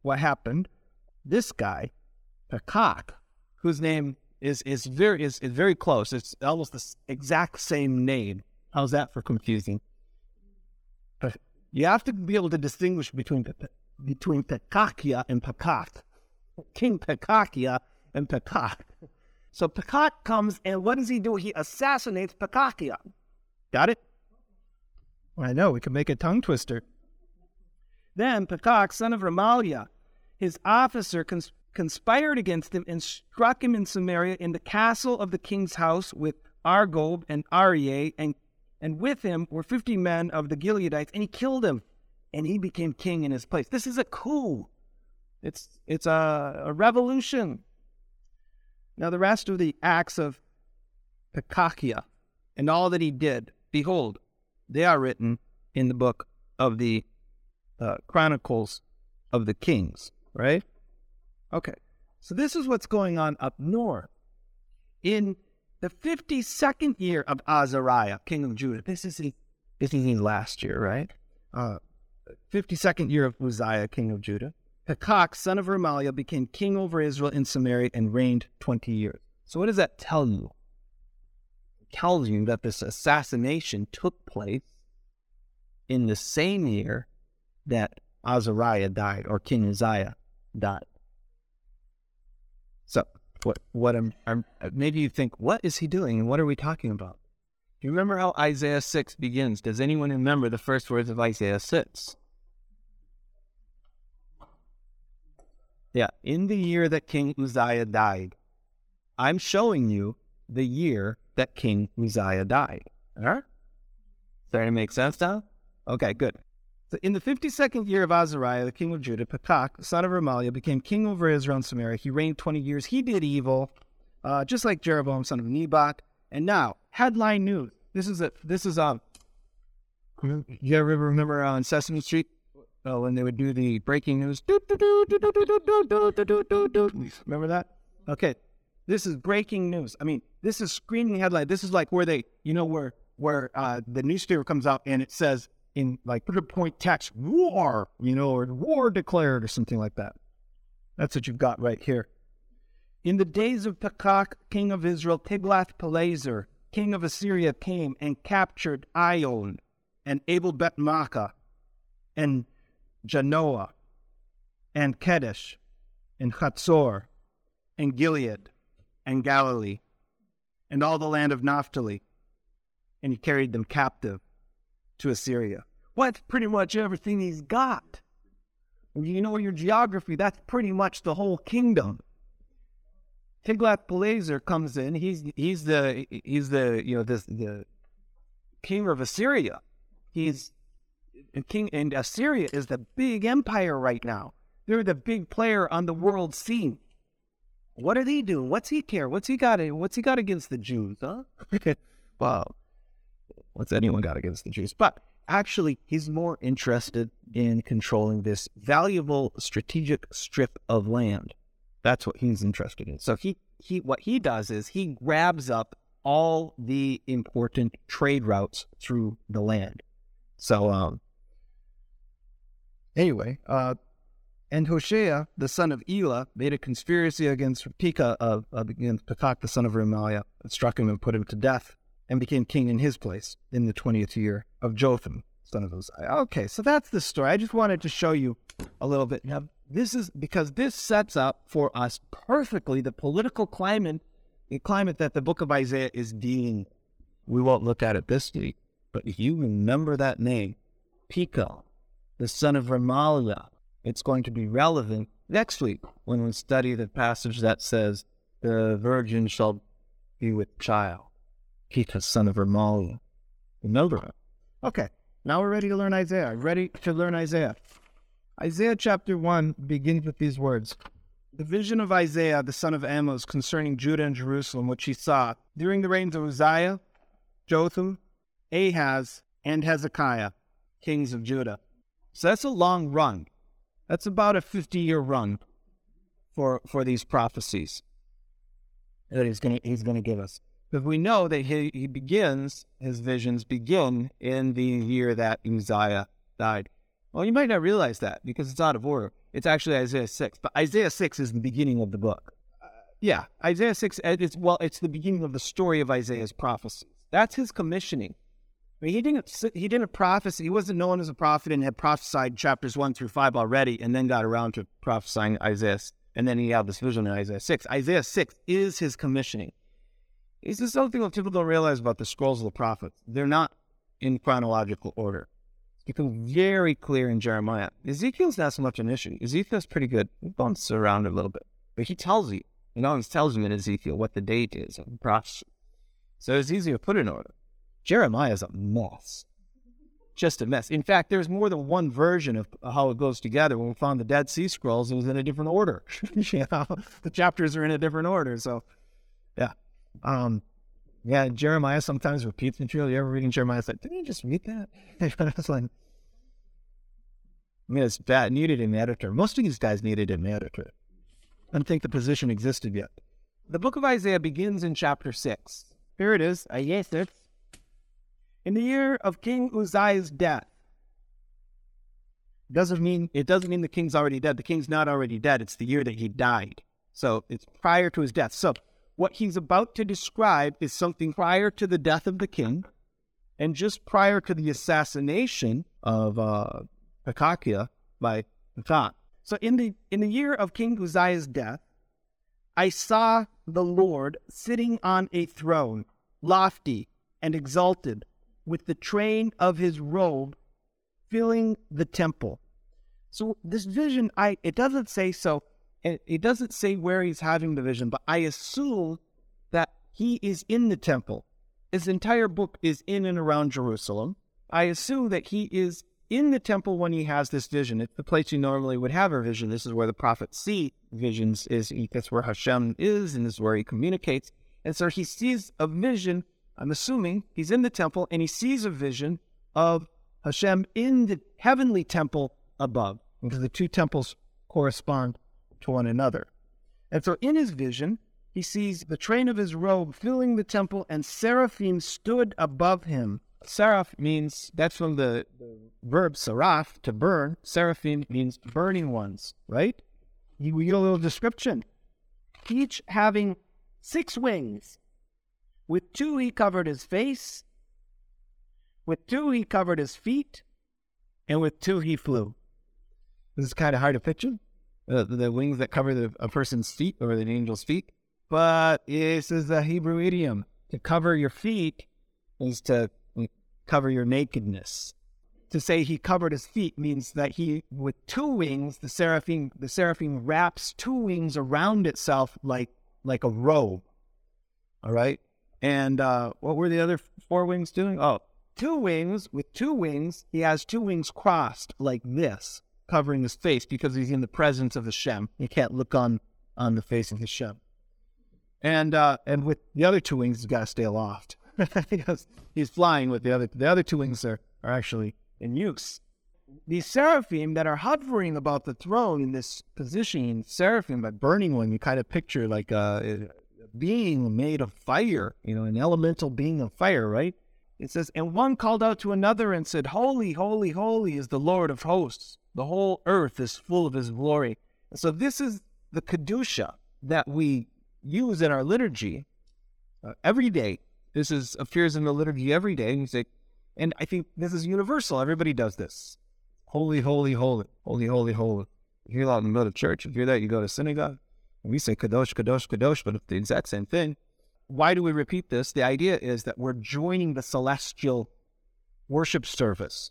[0.03, 0.69] what happened?
[1.25, 1.91] This guy,
[2.51, 3.11] Pekach,
[3.57, 6.13] whose name is is very is, is very close.
[6.13, 8.43] It's almost the exact same name.
[8.71, 9.81] How's that for confusing?
[11.21, 11.37] But
[11.73, 13.47] you have to be able to distinguish between
[14.05, 16.03] between Pekakia and Pekach.
[16.75, 17.79] King Pekakia
[18.15, 18.81] and Pekach.
[19.51, 21.37] So Pekach comes and what does he do?
[21.37, 22.97] He assassinates Pekakia.
[23.73, 23.99] Got it?
[25.37, 26.83] I know, we can make a tongue twister.
[28.17, 29.87] Then Pekach, son of Remaliah,
[30.37, 35.31] his officer cons- conspired against him and struck him in Samaria in the castle of
[35.31, 38.35] the king's house with Argob and Aryeh, and,
[38.81, 41.83] and with him were 50 men of the Gileadites, and he killed him,
[42.33, 43.69] and he became king in his place.
[43.69, 44.69] This is a coup.
[45.43, 47.61] It's, it's a, a revolution.
[48.97, 50.41] Now, the rest of the acts of
[51.35, 52.03] Pekakiah
[52.57, 54.19] and all that he did, behold,
[54.69, 55.39] they are written
[55.75, 56.27] in the book
[56.59, 57.05] of the
[57.81, 58.83] uh, Chronicles
[59.33, 60.63] of the Kings, right?
[61.53, 61.75] Okay,
[62.21, 64.09] so this is what's going on up north.
[65.03, 65.37] In
[65.81, 69.33] the 52nd year of Azariah, king of Judah, this is his,
[69.79, 71.13] this is his last year, right?
[71.55, 71.79] Uh,
[72.53, 74.53] 52nd year of Uzziah, king of Judah.
[74.87, 79.21] Pekach, son of Remaliah, became king over Israel in Samaria and reigned 20 years.
[79.45, 80.51] So, what does that tell you?
[81.81, 84.63] It tells you that this assassination took place
[85.89, 87.07] in the same year
[87.67, 90.17] that Azariah died or King Uzziah
[90.59, 90.85] died.
[93.49, 96.45] What, what am, I'm, uh, maybe you think, what is he doing and what are
[96.45, 97.17] we talking about?
[97.81, 99.63] Do you remember how Isaiah 6 begins?
[99.63, 102.17] Does anyone remember the first words of Isaiah 6?
[105.95, 108.37] Yeah, in the year that King Uzziah died.
[109.17, 112.91] I'm showing you the year that King Uzziah died.
[113.17, 113.45] All right?
[114.49, 115.43] Starting to make sense now?
[115.89, 116.37] Okay, good.
[117.03, 120.81] In the 52nd year of Azariah, the king of Judah, Pekach, son of Remaliah, became
[120.81, 121.97] king over Israel and Samaria.
[121.97, 122.87] He reigned 20 years.
[122.87, 123.71] He did evil,
[124.25, 126.01] uh, just like Jeroboam, son of Nebat.
[126.31, 127.73] And now, headline news.
[127.93, 129.01] This is a, this is um.
[130.61, 132.27] You ever remember on Sesame Street?
[132.89, 134.43] uh, when they would do the breaking news.
[137.27, 137.67] Remember that?
[138.09, 138.35] Okay.
[138.87, 139.97] This is breaking news.
[140.01, 141.47] I mean, this is screening headline.
[141.47, 145.03] This is like where they, you know, where where uh, the newspaper comes out and
[145.03, 149.79] it says in like a point text, war, you know, or war declared or something
[149.79, 150.17] like that.
[150.97, 152.09] That's what you've got right here.
[153.05, 158.87] In the days of Pekach, king of Israel, Tiglath-Pileser, king of Assyria, came and captured
[158.93, 159.59] Ijon
[160.05, 161.31] and Abel Beth Maachah
[162.17, 162.47] and
[163.07, 163.69] Janoah,
[164.75, 165.59] and Kedesh,
[166.19, 167.03] and Chatzor,
[167.79, 168.51] and Gilead,
[169.07, 169.79] and Galilee,
[170.69, 172.03] and all the land of Naphtali,
[173.01, 174.19] and he carried them captive
[174.99, 175.65] to Assyria.
[175.95, 178.01] Well, that's pretty much everything he's got.
[178.95, 182.01] You know your geography, that's pretty much the whole kingdom.
[183.45, 184.95] Tiglath-Pileser comes in.
[184.95, 187.65] He's he's the he's the you know this the
[188.63, 189.61] king of Assyria.
[190.11, 190.53] He's
[191.49, 194.35] King and Assyria is the big empire right now.
[194.67, 196.79] They're the big player on the world scene.
[197.75, 198.51] What are they doing?
[198.51, 199.09] What's he care?
[199.09, 199.61] What's he got?
[199.71, 200.99] What's he got against the Jews?
[201.01, 201.23] Huh?
[202.19, 202.55] wow.
[203.59, 204.73] What's anyone got against the Jews?
[204.73, 211.35] But actually, he's more interested in controlling this valuable strategic strip of land.
[211.83, 213.01] That's what he's interested in.
[213.01, 218.67] So he he what he does is he grabs up all the important trade routes
[218.79, 219.83] through the land.
[220.37, 221.01] So um
[222.95, 223.75] anyway, uh
[224.53, 229.49] and Hoshea, the son of Elah, made a conspiracy against Pekah of, against Pekah, the
[229.49, 231.75] son of Remaliah, and struck him and put him to death,
[232.09, 236.09] and became king in his place in the twentieth year of Jotham, son of Uzziah.
[236.11, 237.31] Okay, so that's the story.
[237.31, 238.37] I just wanted to show you
[238.81, 239.25] a little bit.
[239.25, 244.01] Now, this is because this sets up for us perfectly the political climate,
[244.49, 246.67] the climate that the book of Isaiah is dealing.
[247.27, 248.57] We won't look at it this week,
[248.93, 250.57] but if you remember that name,
[251.11, 251.63] Pekah,
[252.17, 253.49] the son of Remaliah,
[253.85, 258.05] it's going to be relevant next week when we study the passage that says,
[258.41, 259.63] The virgin shall
[260.19, 261.08] be with child.
[261.71, 263.01] Pekah, son of Remaliah.
[263.63, 264.13] Remember him.
[264.65, 264.89] Okay,
[265.25, 266.35] now we're ready to learn Isaiah.
[266.35, 267.55] Ready to learn Isaiah.
[268.41, 270.77] Isaiah chapter 1 begins with these words
[271.33, 275.35] The vision of Isaiah, the son of Amos, concerning Judah and Jerusalem, which he saw
[275.57, 276.81] during the reigns of Uzziah,
[277.47, 277.99] Jotham,
[278.53, 280.33] Ahaz, and Hezekiah,
[280.81, 281.59] kings of Judah.
[282.13, 283.27] So that's a long run.
[283.89, 285.39] That's about a 50 year run
[286.35, 287.83] for, for these prophecies
[289.11, 290.41] that he's going he's gonna give us.
[290.71, 296.09] Because we know that he, he begins, his visions begin in the year that Uzziah
[296.39, 296.69] died.
[297.13, 299.13] Well, you might not realize that because it's out of order.
[299.33, 302.33] It's actually Isaiah 6, but Isaiah 6 is the beginning of the book.
[302.63, 302.67] Uh,
[303.01, 306.89] yeah, Isaiah 6, it's, well, it's the beginning of the story of Isaiah's prophecies.
[307.11, 308.15] That's his commissioning.
[308.81, 310.45] I mean, he didn't he didn't prophesy.
[310.45, 313.93] He wasn't known as a prophet and had prophesied chapters one through five already, and
[313.93, 315.81] then got around to prophesying Isaiah.
[316.15, 317.67] And then he had this vision in Isaiah six.
[317.73, 319.51] Isaiah six is his commissioning.
[320.43, 323.03] Is this is something that people don't realize about the scrolls of the prophets.
[323.07, 323.53] They're not
[324.01, 325.29] in chronological order.
[325.87, 327.71] It's very clear in Jeremiah.
[327.87, 329.17] Ezekiel's not so much an issue.
[329.23, 330.11] Ezekiel's pretty good.
[330.21, 331.47] He bumps around a little bit,
[331.77, 332.43] but he tells you.
[332.75, 335.47] He always tells you in Ezekiel what the date is of the prophecy.
[336.19, 337.35] So it's easy to put in order.
[337.85, 339.25] Jeremiah is a mess.
[340.15, 340.71] Just a mess.
[340.71, 343.57] In fact, there's more than one version of how it goes together.
[343.57, 345.83] When we found the Dead Sea Scrolls, it was in a different order.
[346.15, 346.67] you know,
[347.03, 348.37] the chapters are in a different order.
[348.37, 348.63] So,
[349.39, 349.53] yeah.
[350.03, 350.43] Um,
[351.05, 352.91] yeah, Jeremiah sometimes repeats material.
[352.91, 353.59] You ever reading Jeremiah?
[353.59, 354.69] It's like, didn't you just read that?
[355.19, 358.33] I was like, I mean, it's bad.
[358.33, 359.13] Needed an editor.
[359.13, 360.73] Most of these guys needed an editor.
[361.51, 362.91] I don't think the position existed yet.
[363.49, 365.65] The book of Isaiah begins in chapter 6.
[365.97, 366.47] Here it is.
[366.53, 367.13] Isaiah 6
[368.45, 370.47] in the year of King Uzziah's death.
[372.51, 374.39] Doesn't mean it doesn't mean the king's already dead.
[374.39, 375.43] The king's not already dead.
[375.43, 376.63] It's the year that he died.
[376.95, 378.33] So it's prior to his death.
[378.33, 378.55] So
[378.99, 382.65] what he's about to describe is something prior to the death of the king
[383.39, 386.63] and just prior to the assassination of uh,
[388.01, 388.25] by
[388.57, 388.95] Pekah.
[389.23, 391.61] So in the in the year of King Uzziah's death,
[392.57, 395.85] I saw the Lord sitting on a throne,
[396.21, 396.89] lofty
[397.23, 398.05] and exalted,
[398.45, 400.37] with the train of his robe
[401.09, 402.41] filling the temple.
[403.11, 405.45] So this vision, I it doesn't say so.
[405.83, 408.99] It, it doesn't say where he's having the vision, but I assume
[409.51, 411.25] that he is in the temple.
[411.73, 414.17] His entire book is in and around Jerusalem.
[414.51, 417.81] I assume that he is in the temple when he has this vision.
[417.81, 419.51] It's the place you normally would have a vision.
[419.51, 421.47] This is where the prophets see visions.
[421.49, 424.33] Is that's where Hashem is, and this is where he communicates.
[424.65, 426.25] And so he sees a vision
[426.59, 429.21] I'm assuming he's in the temple and he sees a vision
[429.55, 429.87] of
[430.25, 434.17] Hashem in the heavenly temple above, because the two temples
[434.49, 435.19] correspond
[435.63, 436.27] to one another.
[436.91, 437.99] And so in his vision,
[438.33, 443.21] he sees the train of his robe filling the temple, and seraphim stood above him.
[443.45, 445.27] Seraph means, that's from the,
[445.83, 447.37] verb seraph, to burn.
[447.43, 449.81] Seraphim means burning ones, right?
[450.39, 451.65] We get a little description.
[452.49, 453.37] Each having
[453.81, 454.79] six wings
[455.69, 457.45] with two, he covered his face.
[458.87, 460.43] With two, he covered his feet.
[461.29, 462.35] And with two, he flew.
[463.37, 464.39] This is kind of hard to picture
[464.91, 467.93] uh, the wings that cover the, a person's feet or the angel's feet.
[468.29, 470.45] But this is a Hebrew idiom.
[470.71, 471.87] To cover your feet
[472.39, 472.91] is to
[473.67, 474.95] cover your nakedness.
[475.51, 479.69] To say he covered his feet means that he, with two wings, the seraphim, the
[479.69, 482.71] seraphim wraps two wings around itself like
[483.03, 483.83] like a robe.
[484.85, 485.21] All right,
[485.63, 486.99] and uh, what were the other
[487.29, 487.99] four wings doing?
[487.99, 488.21] Oh,
[488.57, 489.33] two wings.
[489.33, 494.11] With two wings, he has two wings crossed like this, covering his face because he's
[494.11, 495.29] in the presence of Hashem.
[495.39, 496.21] He can't look on
[496.57, 497.61] on the face of Hashem.
[498.63, 501.37] And uh, and with the other two wings, he's got to stay aloft
[501.91, 503.49] because he's flying with the other.
[503.55, 506.01] The other two wings are, are actually in use.
[506.67, 511.71] These seraphim that are hovering about the throne in this position, seraphim, a burning one,
[511.71, 516.31] you kind of picture like a, a being made of fire, you know, an elemental
[516.31, 517.35] being of fire, right?
[517.79, 521.39] It says, and one called out to another and said, Holy, holy, holy is the
[521.39, 522.39] Lord of hosts.
[522.59, 524.59] The whole earth is full of his glory.
[524.91, 525.61] And so this is
[525.93, 527.69] the Kedusha that we
[528.03, 529.27] use in our liturgy
[530.03, 530.81] uh, every day.
[531.13, 532.91] This is appears in the liturgy every day.
[532.91, 533.27] And you say,
[533.77, 535.21] and I think this is universal.
[535.21, 536.17] Everybody does this.
[536.65, 538.67] Holy, holy, holy, holy, holy, holy.
[539.07, 541.19] If you're allowed to go to church, if You hear that, you go to synagogue.
[541.63, 544.17] And we say kadosh, kadosh, kadosh, but it's the exact same thing.
[544.67, 545.71] Why do we repeat this?
[545.71, 548.31] The idea is that we're joining the celestial
[549.07, 550.11] worship service.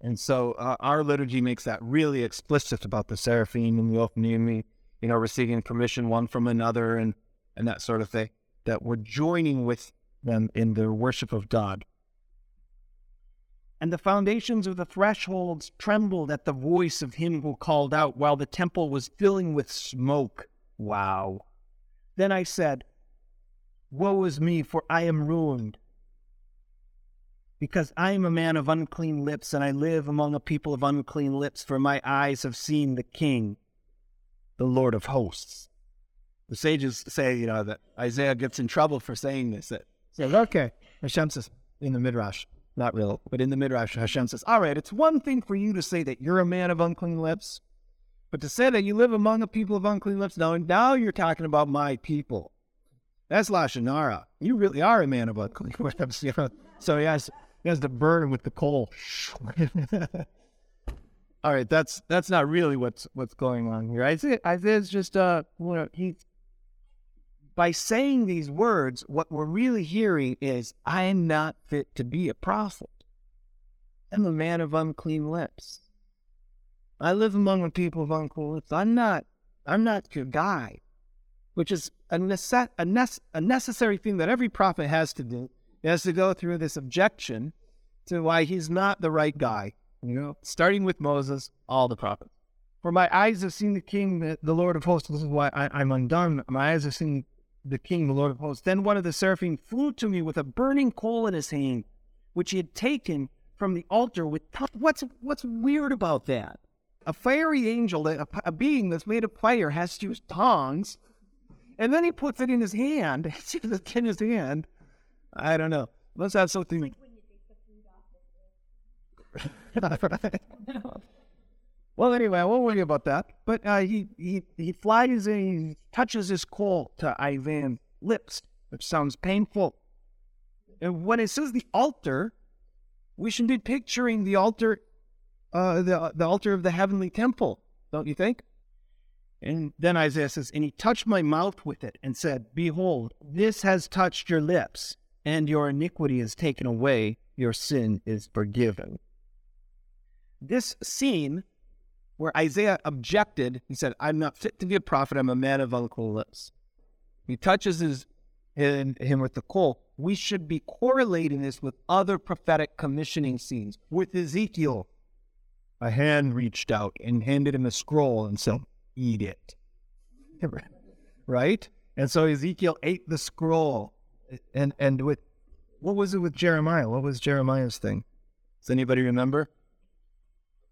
[0.00, 4.64] And so uh, our liturgy makes that really explicit about the seraphim and the Ophanim,
[5.00, 7.14] you know, receiving permission one from another and,
[7.56, 8.30] and that sort of thing,
[8.64, 11.84] that we're joining with them in their worship of God.
[13.80, 18.16] And the foundations of the thresholds trembled at the voice of him who called out
[18.16, 20.48] while the temple was filling with smoke.
[20.78, 21.40] Wow.
[22.16, 22.84] Then I said,
[23.90, 25.78] Woe is me, for I am ruined.
[27.58, 30.82] Because I am a man of unclean lips, and I live among a people of
[30.82, 33.56] unclean lips, for my eyes have seen the King,
[34.58, 35.68] the Lord of hosts.
[36.48, 39.68] The sages say, you know, that Isaiah gets in trouble for saying this.
[39.68, 42.44] That says, okay, Hashem says in the Midrash,
[42.76, 45.72] not real, but in the Midrash, Hashem says, all right, it's one thing for you
[45.72, 47.60] to say that you're a man of unclean lips,
[48.30, 51.12] but to say that you live among a people of unclean lips, now, now you're
[51.12, 52.52] talking about my people.
[53.28, 54.26] That's Lashon Hara.
[54.40, 56.22] You really are a man of unclean lips.
[56.22, 56.48] You know?
[56.78, 57.30] So has,
[57.66, 58.92] he has to burn with the coal.
[61.42, 64.04] All right, that's that's not really what's what's going on here.
[64.04, 66.14] Isaiah, Isaiah's just uh, know, he
[67.56, 72.28] by saying these words, what we're really hearing is, I am not fit to be
[72.28, 72.90] a prophet.
[74.12, 75.80] I'm a man of unclean lips.
[77.00, 78.70] I live among the people of unclean lips.
[78.70, 79.24] I'm not,
[79.66, 80.82] I'm not your guy,
[81.54, 85.50] which is a, nece- a, nece- a necessary thing that every prophet has to do.
[85.82, 87.52] He has to go through this objection
[88.06, 89.74] to why he's not the right guy.
[90.02, 92.30] You know, starting with Moses, all the prophets.
[92.82, 95.08] For my eyes have seen the King, the, Lord of hosts.
[95.08, 96.44] This is why I, I'm undone.
[96.48, 97.24] My eyes have seen
[97.68, 98.62] the king, the Lord of hosts.
[98.62, 101.84] Then one of the seraphim flew to me with a burning coal in his hand,
[102.32, 106.60] which he had taken from the altar with t- what's what's weird about that?
[107.06, 110.98] A fiery angel, a, a being that's made of fire, has to use tongs,
[111.78, 113.26] and then he puts it in his hand.
[113.36, 113.54] It's
[113.94, 114.66] in his hand.
[115.34, 115.88] I don't know.
[116.16, 116.94] Let's have something.
[121.96, 123.26] well, anyway, I won't worry about that.
[123.44, 128.86] But uh, he, he he flies and he touches his coal to Ivan's lips, which
[128.86, 129.76] sounds painful.
[130.80, 132.32] And when it says the altar,
[133.16, 134.80] we should be picturing the altar,
[135.52, 137.60] uh, the the altar of the heavenly temple,
[137.92, 138.42] don't you think?
[139.42, 143.62] And then Isaiah says, and he touched my mouth with it and said, Behold, this
[143.62, 149.00] has touched your lips, and your iniquity is taken away, your sin is forgiven.
[150.40, 151.42] This scene
[152.16, 155.60] where Isaiah objected, he said, I'm not fit to be a prophet, I'm a man
[155.60, 156.52] of unclean lips.
[157.26, 158.06] He touches his,
[158.54, 159.82] him, him with the coal.
[159.96, 163.78] We should be correlating this with other prophetic commissioning scenes.
[163.90, 164.86] With Ezekiel,
[165.80, 168.60] a hand reached out and handed him a scroll and said,
[168.94, 169.56] Eat it.
[171.26, 171.68] right?
[171.96, 173.95] And so Ezekiel ate the scroll.
[174.54, 175.20] And and with
[175.80, 176.88] what was it with Jeremiah?
[176.88, 178.04] What was Jeremiah's thing?
[178.60, 179.50] Does anybody remember?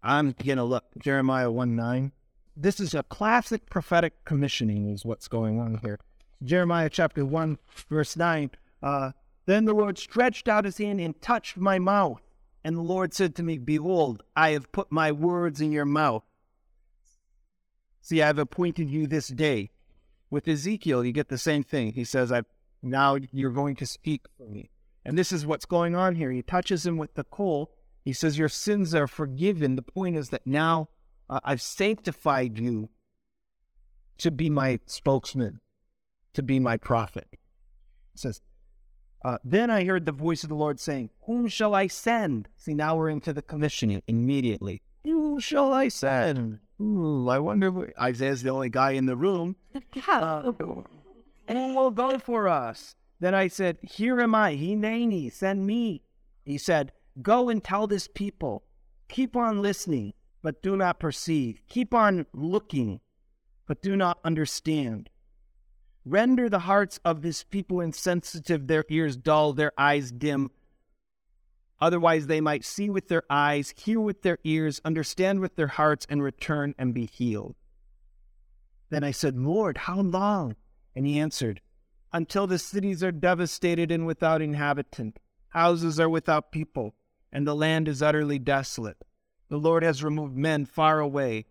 [0.03, 0.85] I'm to look.
[0.99, 2.11] Jeremiah 1 9.
[2.55, 5.99] This is a classic prophetic commissioning, is what's going on here.
[6.43, 7.57] Jeremiah chapter 1,
[7.89, 8.51] verse 9.
[8.83, 9.11] Uh,
[9.45, 12.21] then the Lord stretched out his hand and touched my mouth.
[12.63, 16.23] And the Lord said to me, Behold, I have put my words in your mouth.
[18.01, 19.71] See, I've appointed you this day.
[20.29, 21.93] With Ezekiel, you get the same thing.
[21.93, 22.41] He says, I
[22.85, 24.69] now you're going to speak for me.
[25.03, 26.31] And this is what's going on here.
[26.31, 27.71] He touches him with the coal.
[28.03, 29.75] He says, Your sins are forgiven.
[29.75, 30.89] The point is that now
[31.29, 32.89] uh, I've sanctified you
[34.17, 35.59] to be my spokesman,
[36.33, 37.27] to be my prophet.
[37.31, 38.41] He says,
[39.23, 42.47] uh, Then I heard the voice of the Lord saying, Whom shall I send?
[42.57, 44.81] See, now we're into the commissioning immediately.
[45.03, 46.59] Who shall I send?
[46.81, 47.85] Ooh, I wonder.
[47.85, 49.55] If Isaiah's the only guy in the room.
[50.07, 50.51] Uh,
[51.47, 52.95] and will go for us.
[53.19, 56.01] Then I said, Here am I, Hineni, send me.
[56.43, 58.63] He said, Go and tell this people,
[59.07, 61.61] keep on listening, but do not perceive.
[61.69, 62.99] Keep on looking,
[63.67, 65.09] but do not understand.
[66.03, 70.51] Render the hearts of this people insensitive, their ears dull, their eyes dim.
[71.81, 76.05] Otherwise, they might see with their eyes, hear with their ears, understand with their hearts,
[76.09, 77.55] and return and be healed.
[78.89, 80.55] Then I said, Lord, how long?
[80.95, 81.61] And he answered,
[82.13, 86.95] Until the cities are devastated and without inhabitant, houses are without people,
[87.31, 89.03] and the land is utterly desolate.
[89.49, 91.45] The Lord has removed men far away,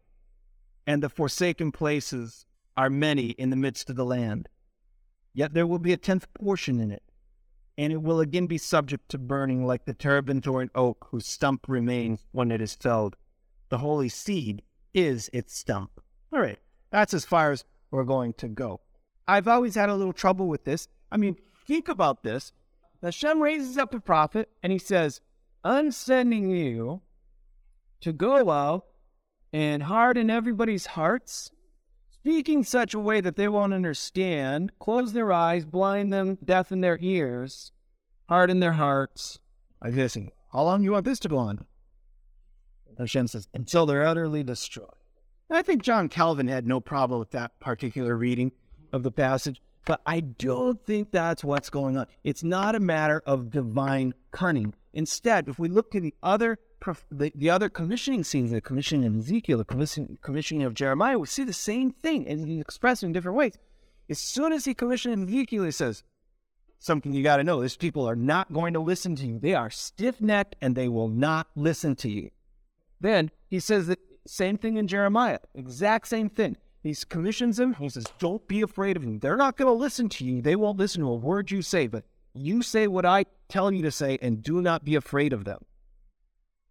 [0.87, 4.49] and the forsaken places are many in the midst of the land.
[5.33, 7.03] Yet there will be a tenth portion in it,
[7.77, 12.25] and it will again be subject to burning like the terebinthine oak whose stump remains
[12.33, 13.17] when it is felled.
[13.69, 16.01] The holy seed is its stump.
[16.33, 16.59] All right,
[16.91, 18.81] that's as far as we're going to go.
[19.27, 20.89] I've always had a little trouble with this.
[21.11, 22.53] I mean, think about this.
[23.03, 25.21] Hashem raises up a prophet and he says,
[25.63, 27.03] I'm sending you
[28.01, 28.85] to go out
[29.53, 31.51] and harden everybody's hearts
[32.11, 36.99] speaking such a way that they won't understand, close their eyes, blind them, deafen their
[37.01, 37.73] ears,
[38.29, 39.39] harden their hearts.
[39.83, 41.67] I listen, how long do you want this to go on?
[42.99, 44.89] Hashem says, until they're utterly destroyed.
[45.51, 48.53] I think John Calvin had no problem with that particular reading
[48.95, 52.07] of the passage, but I don't think that's what's going on.
[52.23, 54.75] It's not a matter of divine cunning.
[54.93, 56.59] Instead, if we look at the other
[57.11, 61.27] the, the other commissioning scenes, the commissioning of Ezekiel, the commission, commissioning of Jeremiah, we
[61.27, 63.57] see the same thing, and he's expressed in different ways.
[64.11, 66.05] As soon as he commissioned Ezekiel, he says,
[66.79, 67.63] something you got to know.
[67.63, 69.39] These people are not going to listen to you.
[69.39, 72.31] They are stiff necked and they will not listen to you.
[73.01, 76.57] Then he says the same thing in Jeremiah, exact same thing.
[76.85, 77.73] He commissions him.
[77.75, 79.19] He says, Don't be afraid of them.
[79.19, 80.43] They're not going to listen to you.
[80.43, 83.83] They won't listen to a word you say, but you say what I tell you
[83.83, 85.65] to say and do not be afraid of them.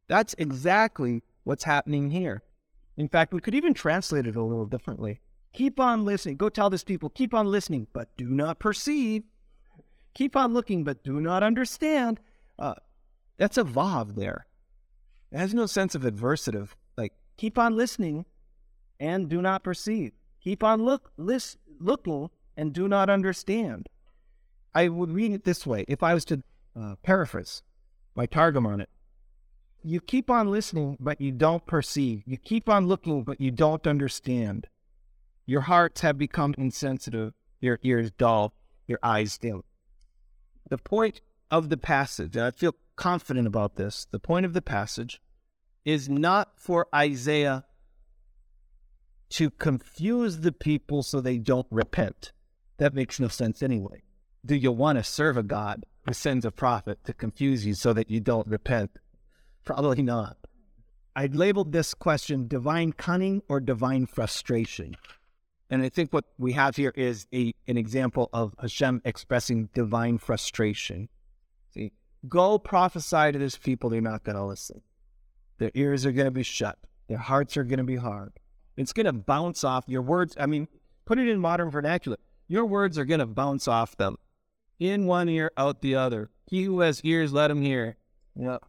[0.07, 2.43] That's exactly what's happening here.
[2.95, 5.19] In fact, we could even translate it a little differently.
[5.51, 6.37] Keep on listening.
[6.37, 9.23] Go tell this people, keep on listening, but do not perceive.
[10.13, 12.19] Keep on looking, but do not understand.
[12.59, 12.75] Uh,
[13.37, 14.45] that's a vav there.
[15.31, 16.69] It has no sense of adversative.
[16.97, 18.25] Like, keep on listening
[18.99, 20.11] and do not perceive.
[20.41, 23.87] Keep on look, list, looking and do not understand.
[24.75, 26.43] I would read it this way if I was to
[26.79, 27.61] uh, paraphrase
[28.15, 28.89] my targum on it
[29.83, 32.23] you keep on listening, but you don't perceive.
[32.25, 34.67] You keep on looking, but you don't understand.
[35.45, 38.53] Your hearts have become insensitive, your ears dull,
[38.87, 39.63] your eyes dim.
[40.69, 44.61] The point of the passage, and I feel confident about this, the point of the
[44.61, 45.21] passage
[45.83, 47.65] is not for Isaiah
[49.33, 52.31] to confuse the people so they don't repent.
[52.77, 54.03] That makes no sense anyway.
[54.45, 57.93] Do you want to serve a God who sends a prophet to confuse you so
[57.93, 58.91] that you don't repent?
[59.65, 60.37] Probably not.
[61.15, 64.95] I labeled this question divine cunning or divine frustration.
[65.67, 70.19] And I think what we have here is a, an example of Hashem expressing divine
[70.19, 71.09] frustration.
[71.73, 71.91] See,
[72.29, 74.81] go prophesy to this people, they're not going to listen.
[75.57, 78.33] Their ears are going to be shut, their hearts are going to be hard.
[78.77, 80.35] It's going to bounce off your words.
[80.39, 80.67] I mean,
[81.05, 82.17] put it in modern vernacular.
[82.47, 84.17] Your words are going to bounce off them
[84.79, 86.29] in one ear, out the other.
[86.47, 87.97] He who has ears, let him hear.
[88.35, 88.63] Yep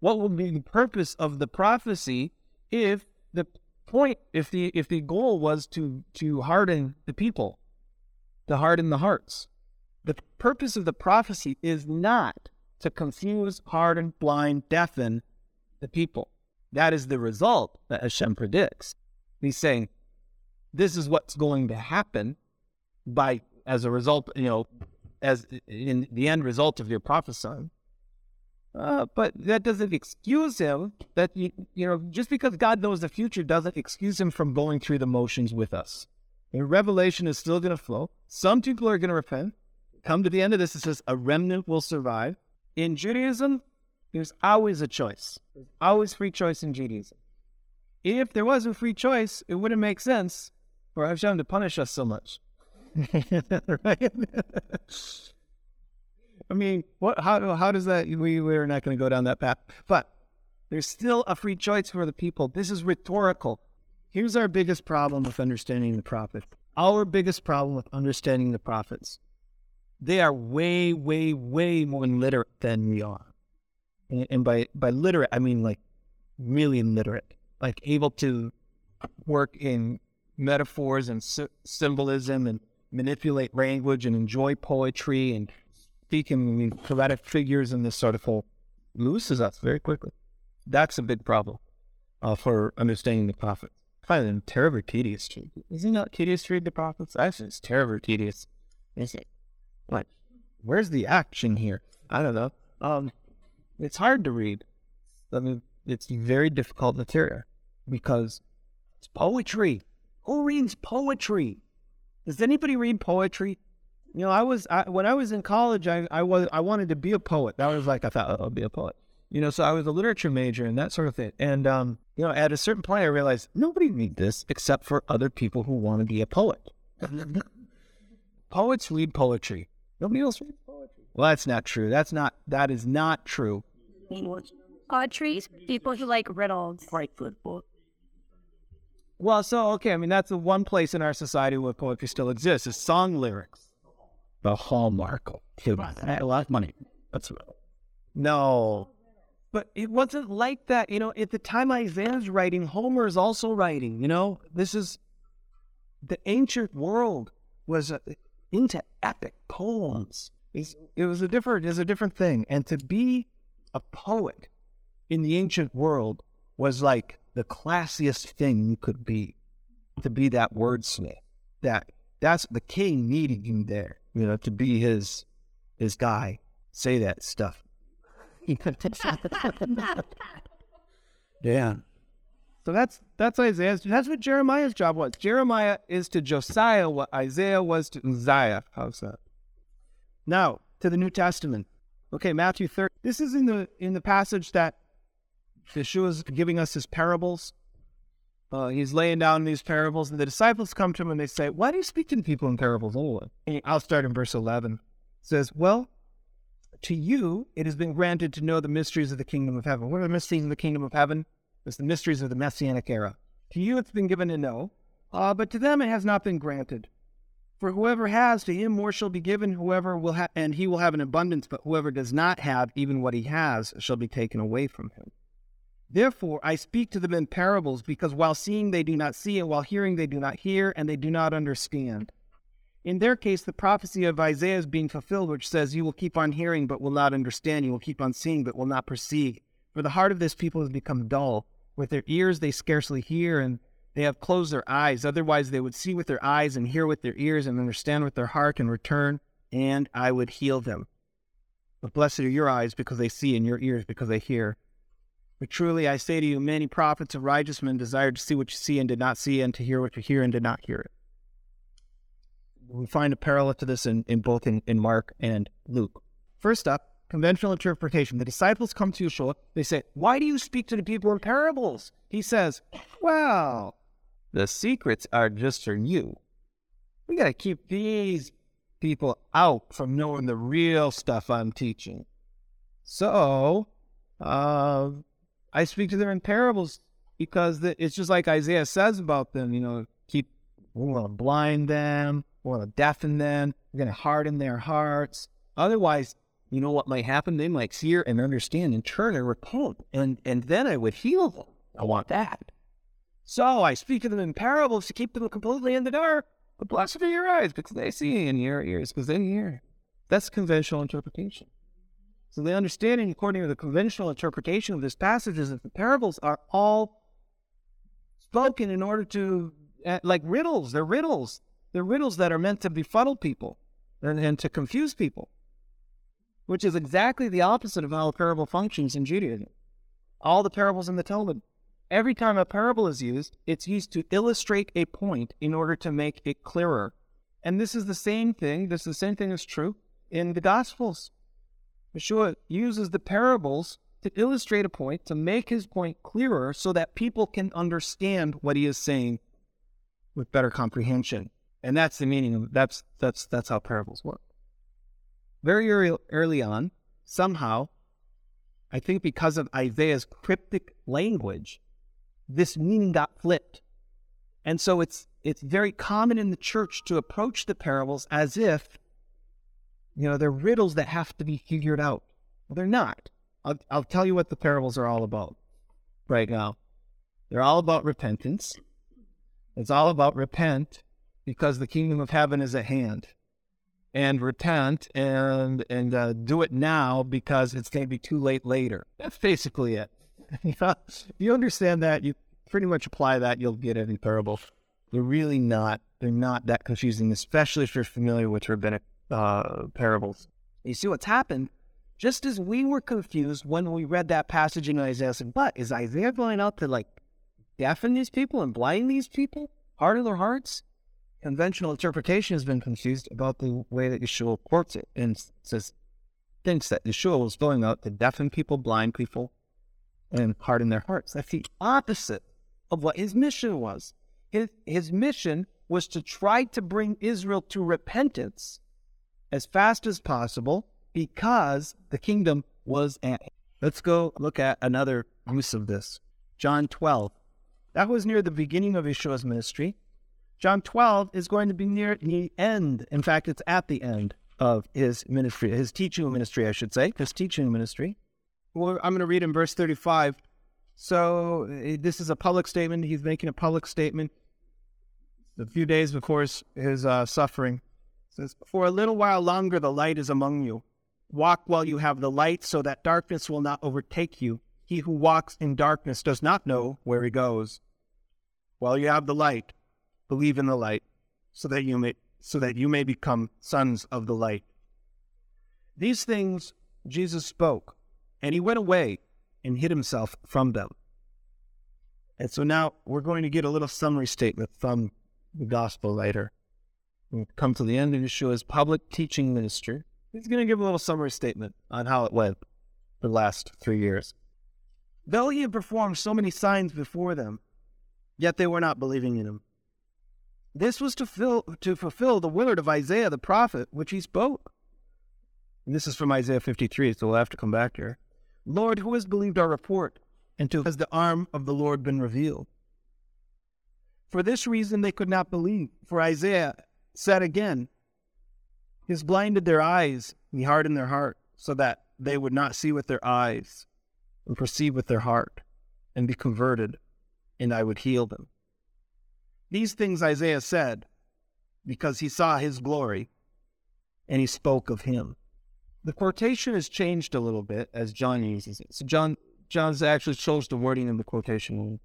[0.00, 2.32] what will be the purpose of the prophecy
[2.70, 3.46] if the
[3.86, 7.58] point if the if the goal was to to harden the people
[8.46, 9.48] to harden the hearts
[10.04, 12.48] the purpose of the prophecy is not
[12.78, 15.22] to confuse harden blind deafen
[15.80, 16.28] the people
[16.70, 18.94] that is the result that hashem predicts
[19.40, 19.88] he's saying
[20.72, 22.36] this is what's going to happen
[23.06, 24.66] by as a result you know
[25.22, 27.70] as in the end result of your prophesying
[28.74, 30.92] uh, but that doesn't excuse him.
[31.14, 34.78] That you, you know, just because God knows the future doesn't excuse him from going
[34.78, 36.06] through the motions with us.
[36.52, 38.10] And revelation is still going to flow.
[38.26, 39.54] Some people are going to repent.
[40.04, 42.36] Come to the end of this, it says a remnant will survive.
[42.76, 43.62] In Judaism,
[44.12, 45.38] there's always a choice.
[45.54, 47.18] There's always free choice in Judaism.
[48.04, 50.50] If there was a free choice, it wouldn't make sense
[50.94, 52.40] for Hashem to punish us so much.
[53.84, 54.12] right?
[56.50, 57.20] I mean, what?
[57.20, 58.06] How how does that?
[58.06, 59.58] We we're not going to go down that path.
[59.86, 60.10] But
[60.70, 62.48] there's still a free choice for the people.
[62.48, 63.60] This is rhetorical.
[64.10, 66.46] Here's our biggest problem with understanding the prophets.
[66.76, 69.18] Our biggest problem with understanding the prophets.
[70.00, 73.34] They are way, way, way more literate than we are.
[74.10, 75.80] And, and by by literate, I mean like
[76.38, 78.52] really literate, like able to
[79.26, 80.00] work in
[80.36, 81.22] metaphors and
[81.64, 82.60] symbolism and
[82.92, 85.50] manipulate language and enjoy poetry and
[86.06, 88.44] speaking in poetic figures and this sort of whole
[88.94, 90.10] loses us very quickly.
[90.66, 91.58] That's a big problem
[92.22, 93.74] uh, for understanding the prophets.
[94.02, 95.28] find them terribly tedious.
[95.28, 97.14] to- Isn't it tedious to read the prophets?
[97.16, 98.46] I Actually, it's terribly tedious.
[98.96, 99.26] Is it?
[99.86, 100.06] What?
[100.62, 101.82] Where's the action here?
[102.10, 102.52] I don't know.
[102.80, 103.12] Um,
[103.78, 104.64] it's hard to read.
[105.32, 107.42] I mean, it's very difficult material
[107.88, 108.40] because
[108.98, 109.82] it's poetry.
[110.24, 111.58] Who reads poetry?
[112.26, 113.58] Does anybody read poetry?
[114.14, 115.88] You know, I was I, when I was in college.
[115.88, 117.56] I I was I wanted to be a poet.
[117.56, 118.96] That was like I thought oh, I'll be a poet.
[119.30, 121.32] You know, so I was a literature major and that sort of thing.
[121.38, 125.04] And um, you know, at a certain point, I realized nobody reads this except for
[125.08, 126.70] other people who want to be a poet.
[128.50, 129.68] Poets read poetry.
[130.00, 131.04] Nobody else reads poetry.
[131.12, 131.90] Well, that's not true.
[131.90, 132.34] That's not.
[132.46, 133.62] That is not true.
[134.88, 136.86] Poetry, people who like riddles.
[136.90, 137.64] Right football.
[139.18, 139.92] Well, so okay.
[139.92, 143.16] I mean, that's the one place in our society where poetry still exists is song
[143.16, 143.68] lyrics.
[144.42, 145.40] The hallmark of
[146.22, 146.72] a lot of money.
[147.12, 147.32] That's
[148.14, 148.88] No,
[149.52, 150.90] but it wasn't like that.
[150.90, 154.00] You know, at the time Isaiah's writing, Homer is also writing.
[154.00, 154.98] You know, this is
[156.02, 157.32] the ancient world
[157.66, 157.98] was uh,
[158.52, 160.30] into epic poems.
[160.54, 162.44] It's, it was a different, is a different thing.
[162.48, 163.26] And to be
[163.74, 164.48] a poet
[165.08, 166.22] in the ancient world
[166.56, 169.34] was like the classiest thing you could be.
[170.02, 171.16] To be that wordsmith,
[171.62, 171.90] that
[172.20, 173.98] that's the king needed you there.
[174.14, 175.24] You know, to be his
[175.76, 176.38] his guy.
[176.70, 177.64] Say that stuff.
[181.42, 181.74] yeah.
[182.64, 183.82] So that's that's Isaiah's.
[183.82, 185.12] That's what Jeremiah's job was.
[185.18, 188.62] Jeremiah is to Josiah what Isaiah was to Uzziah.
[188.72, 189.18] How's that?
[190.26, 191.66] Now to the New Testament.
[192.12, 192.94] Okay, Matthew 30.
[193.02, 194.76] This is in the in the passage that
[195.74, 197.52] Yeshua is giving us his parables.
[198.50, 201.50] Uh, he's laying down these parables, and the disciples come to him and they say,
[201.50, 204.74] "Why do you speak to the people in parables?" anyway?" I'll start in verse 11.
[204.74, 204.78] It
[205.20, 205.88] says, "Well,
[206.82, 209.90] to you it has been granted to know the mysteries of the kingdom of heaven.
[209.90, 211.26] What are the mysteries of the kingdom of heaven?
[211.66, 213.16] It's the mysteries of the messianic era.
[213.50, 214.72] To you it's been given to know,
[215.12, 216.88] uh, but to them it has not been granted.
[217.58, 219.54] For whoever has, to him more shall be given.
[219.54, 221.48] Whoever will have, and he will have an abundance.
[221.48, 225.10] But whoever does not have, even what he has, shall be taken away from him.
[225.90, 229.48] Therefore I speak to them in parables, because while seeing they do not see, and
[229.48, 232.12] while hearing they do not hear, and they do not understand.
[232.84, 236.16] In their case, the prophecy of Isaiah is being fulfilled, which says, You will keep
[236.16, 237.64] on hearing, but will not understand.
[237.64, 239.38] You will keep on seeing, but will not perceive.
[239.74, 241.46] For the heart of this people has become dull.
[241.76, 243.58] With their ears they scarcely hear, and
[243.94, 245.04] they have closed their eyes.
[245.04, 248.14] Otherwise, they would see with their eyes, and hear with their ears, and understand with
[248.14, 249.20] their heart, and return,
[249.52, 250.86] and I would heal them.
[251.80, 254.56] But blessed are your eyes because they see, and your ears because they hear.
[255.38, 258.50] But truly I say to you, many prophets and righteous men desired to see what
[258.50, 260.60] you see and did not see, and to hear what you hear and did not
[260.64, 260.90] hear it.
[262.68, 266.02] We find a parallel to this in, in both in, in Mark and Luke.
[266.38, 268.18] First up, conventional interpretation.
[268.18, 269.34] The disciples come to Yeshua.
[269.54, 271.92] They say, Why do you speak to the people in parables?
[272.10, 272.60] He says,
[273.00, 273.76] Well,
[274.32, 276.18] the secrets are just for you.
[277.06, 278.32] We got to keep these
[278.80, 282.04] people out from knowing the real stuff I'm teaching.
[282.84, 283.68] So,
[284.20, 284.90] uh,
[285.52, 286.80] I speak to them in parables
[287.16, 289.52] because it's just like Isaiah says about them.
[289.52, 290.30] You know, keep
[290.74, 295.28] we're to blind them, we're to deafen them, we're going to harden their hearts.
[295.56, 296.14] Otherwise,
[296.50, 297.36] you know what might happen?
[297.36, 301.30] They might hear and understand and turn and repent, and and then I would heal
[301.30, 301.46] them.
[301.78, 302.52] I want that.
[303.24, 306.26] So I speak to them in parables to keep them completely in the dark.
[306.58, 309.62] But blessed are your eyes because they see, and your ears because they hear.
[310.08, 311.48] That's conventional interpretation.
[312.30, 316.18] So the understanding, according to the conventional interpretation of this passage, is that the parables
[316.22, 317.02] are all
[318.18, 319.52] spoken in order to,
[319.86, 320.72] uh, like riddles.
[320.72, 321.40] They're riddles.
[321.72, 323.58] They're riddles that are meant to befuddle people
[324.02, 325.30] and, and to confuse people,
[326.46, 329.48] which is exactly the opposite of how a parable functions in Judaism.
[330.20, 331.42] All the parables in the Talmud,
[331.90, 335.92] every time a parable is used, it's used to illustrate a point in order to
[335.92, 336.94] make it clearer.
[337.42, 338.68] And this is the same thing.
[338.68, 339.76] This is the same thing is true
[340.10, 341.10] in the Gospels.
[341.94, 346.94] Yeshua uses the parables to illustrate a point, to make his point clearer so that
[346.94, 349.18] people can understand what he is saying
[350.14, 351.30] with better comprehension.
[351.62, 354.20] And that's the meaning of that's that's that's how parables work.
[355.42, 356.70] Very early, early on,
[357.04, 357.68] somehow,
[358.72, 361.60] I think because of Isaiah's cryptic language,
[362.28, 363.62] this meaning got flipped.
[364.44, 368.78] And so it's it's very common in the church to approach the parables as if
[369.98, 372.04] you know, they're riddles that have to be figured out.
[372.48, 373.10] Well, they're not.
[373.44, 375.34] I'll, I'll tell you what the parables are all about
[376.06, 376.56] right now.
[377.28, 378.54] They're all about repentance.
[379.56, 380.84] It's all about repent
[381.24, 383.08] because the kingdom of heaven is at hand.
[383.92, 388.46] And repent and and uh, do it now because it's going to be too late
[388.46, 388.86] later.
[388.98, 389.90] That's basically it.
[390.44, 390.62] if
[391.18, 392.14] you understand that, you
[392.48, 394.38] pretty much apply that, you'll get any parable.
[394.92, 395.80] They're really not.
[395.98, 400.28] They're not that confusing, especially if you're familiar with rabbinic uh, parables.
[400.64, 401.50] You see what's happened?
[401.96, 406.12] Just as we were confused when we read that passage in Isaiah, "But is Isaiah
[406.12, 406.86] going out to like
[407.58, 410.62] deafen these people and blind these people, harden their hearts?"
[411.22, 415.72] Conventional interpretation has been confused about the way that Yeshua quotes it and says
[416.44, 419.32] thinks that Yeshua was going out to deafen people, blind people,
[420.10, 421.12] and harden their hearts.
[421.12, 422.22] That's the opposite
[422.70, 423.94] of what his mission was.
[424.30, 428.60] His, his mission was to try to bring Israel to repentance
[429.30, 433.30] as fast as possible because the kingdom was at hand.
[433.60, 436.00] Let's go look at another use of this.
[436.36, 437.12] John 12.
[437.74, 439.76] That was near the beginning of Yeshua's ministry.
[440.38, 442.86] John 12 is going to be near the end.
[442.90, 446.92] In fact, it's at the end of his ministry, his teaching ministry, I should say,
[446.96, 447.96] his teaching ministry.
[448.54, 450.14] Well, I'm going to read in verse 35.
[450.76, 452.84] So eh, this is a public statement.
[452.84, 454.12] He's making a public statement
[455.38, 457.60] a few days before his, uh, suffering.
[458.18, 460.64] Says, For a little while longer the light is among you.
[461.12, 464.40] Walk while you have the light, so that darkness will not overtake you.
[464.64, 467.60] He who walks in darkness does not know where he goes.
[468.58, 469.52] While you have the light,
[470.08, 470.82] believe in the light,
[471.32, 474.42] so that you may so that you may become sons of the light.
[475.76, 476.52] These things
[476.88, 477.76] Jesus spoke,
[478.20, 478.98] and he went away
[479.44, 480.70] and hid himself from them.
[482.18, 484.90] And so now we're going to get a little summary statement from
[485.32, 486.32] the gospel writer.
[487.36, 489.82] Come to the end of Yeshua's public teaching ministry.
[490.12, 492.38] He's going to give a little summary statement on how it went
[493.00, 494.14] the last three years.
[495.06, 497.40] Though he had performed so many signs before them,
[498.16, 499.42] yet they were not believing in him.
[500.54, 504.52] This was to, fill, to fulfill the word of Isaiah the prophet, which he spoke.
[505.64, 507.98] And this is from Isaiah 53, so we'll have to come back here.
[508.44, 509.98] Lord, who has believed our report?
[510.38, 512.46] And to has the arm of the Lord been revealed?
[514.08, 515.68] For this reason they could not believe.
[515.84, 516.54] For Isaiah
[516.98, 517.68] said again,
[518.84, 522.72] He has blinded their eyes, He hardened their heart, so that they would not see
[522.72, 523.66] with their eyes
[524.26, 525.42] and perceive with their heart
[525.94, 526.76] and be converted,
[527.38, 528.26] and I would heal them.
[529.48, 530.86] These things Isaiah said
[531.64, 533.10] because he saw his glory
[534.08, 535.14] and he spoke of him.
[535.84, 538.74] The quotation has changed a little bit as John uses it.
[538.74, 539.16] So John
[539.48, 541.78] John's actually chose the wording in the quotation.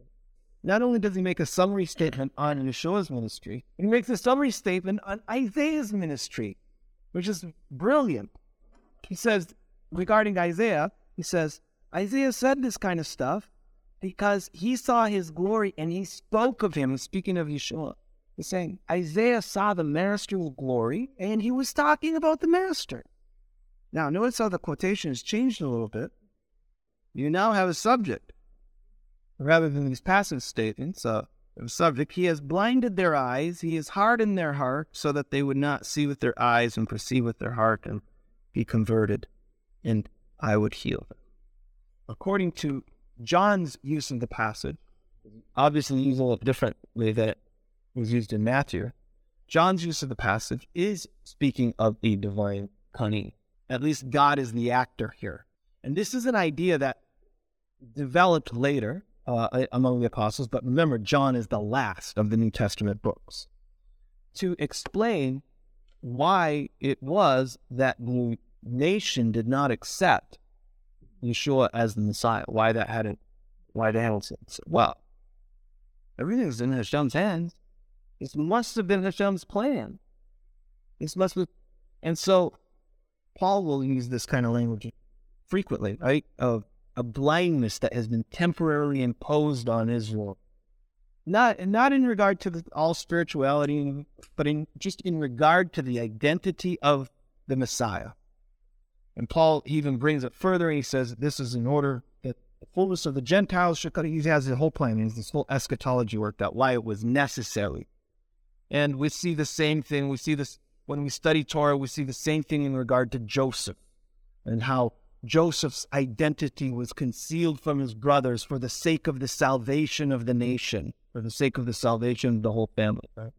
[0.64, 4.52] Not only does he make a summary statement on Yeshua's ministry, he makes a summary
[4.52, 6.58] statement on Isaiah's ministry,
[7.12, 8.32] which is brilliant.
[9.08, 9.54] He says
[9.92, 11.60] regarding Isaiah, he says,
[11.94, 13.50] Isaiah said this kind of stuff
[14.00, 16.98] because he saw his glory and he spoke of him.
[16.98, 17.96] Speaking of Yeshua,
[18.36, 23.04] he's saying Isaiah saw the master's glory and he was talking about the master.
[23.92, 26.12] Now, notice how the quotation has changed a little bit.
[27.14, 28.33] You now have a subject
[29.38, 31.06] rather than these passive statements.
[31.06, 31.26] Uh,
[31.62, 32.14] a subject.
[32.14, 33.62] He has blinded their eyes.
[33.62, 36.90] He has hardened their heart so that they would not see with their eyes and
[36.90, 38.02] perceive with their heart and
[38.54, 39.28] be converted,
[39.84, 40.10] and
[40.40, 41.18] I would heal them.
[42.10, 42.84] According to
[43.22, 44.78] John's use of the passage,
[45.56, 47.38] obviously used a little differently than it
[47.96, 48.92] was used in Matthew.
[49.48, 53.34] John's use of the passage is speaking of the divine cunning.
[53.70, 55.46] At least God is the actor here.
[55.84, 57.02] And this is an idea that
[57.96, 62.52] developed later uh, among the apostles, but remember, John is the last of the New
[62.52, 63.48] Testament books.
[64.36, 65.42] To explain
[66.02, 70.38] why it was that the nation did not accept
[71.24, 72.44] Yeshua as the Messiah.
[72.48, 73.20] Why that hadn't,
[73.72, 74.98] why they hadn't said, well,
[76.20, 77.56] everything's in Hashem's hands.
[78.20, 80.00] This must have been Hashem's plan.
[81.00, 81.48] This must have,
[82.02, 82.54] and so
[83.38, 84.92] Paul will use this kind of language
[85.48, 86.26] frequently, right?
[86.40, 86.66] Of
[86.96, 90.38] a blindness that has been temporarily imposed on Israel.
[91.26, 96.00] Not, not in regard to the, all spirituality, but in just in regard to the
[96.00, 97.10] identity of
[97.48, 98.10] the Messiah.
[99.16, 100.70] And Paul even brings it further.
[100.70, 104.06] He says this is in order that the fullness of the Gentiles should come.
[104.06, 104.98] He has the whole plan.
[104.98, 107.88] He has this whole eschatology worked out, why it was necessary.
[108.70, 110.10] And we see the same thing.
[110.10, 113.20] We see this when we study Torah, we see the same thing in regard to
[113.20, 113.78] Joseph
[114.46, 114.94] and how
[115.26, 120.34] Joseph's identity was concealed from his brothers for the sake of the salvation of the
[120.34, 123.10] nation, for the sake of the salvation of the whole family.
[123.16, 123.32] Right?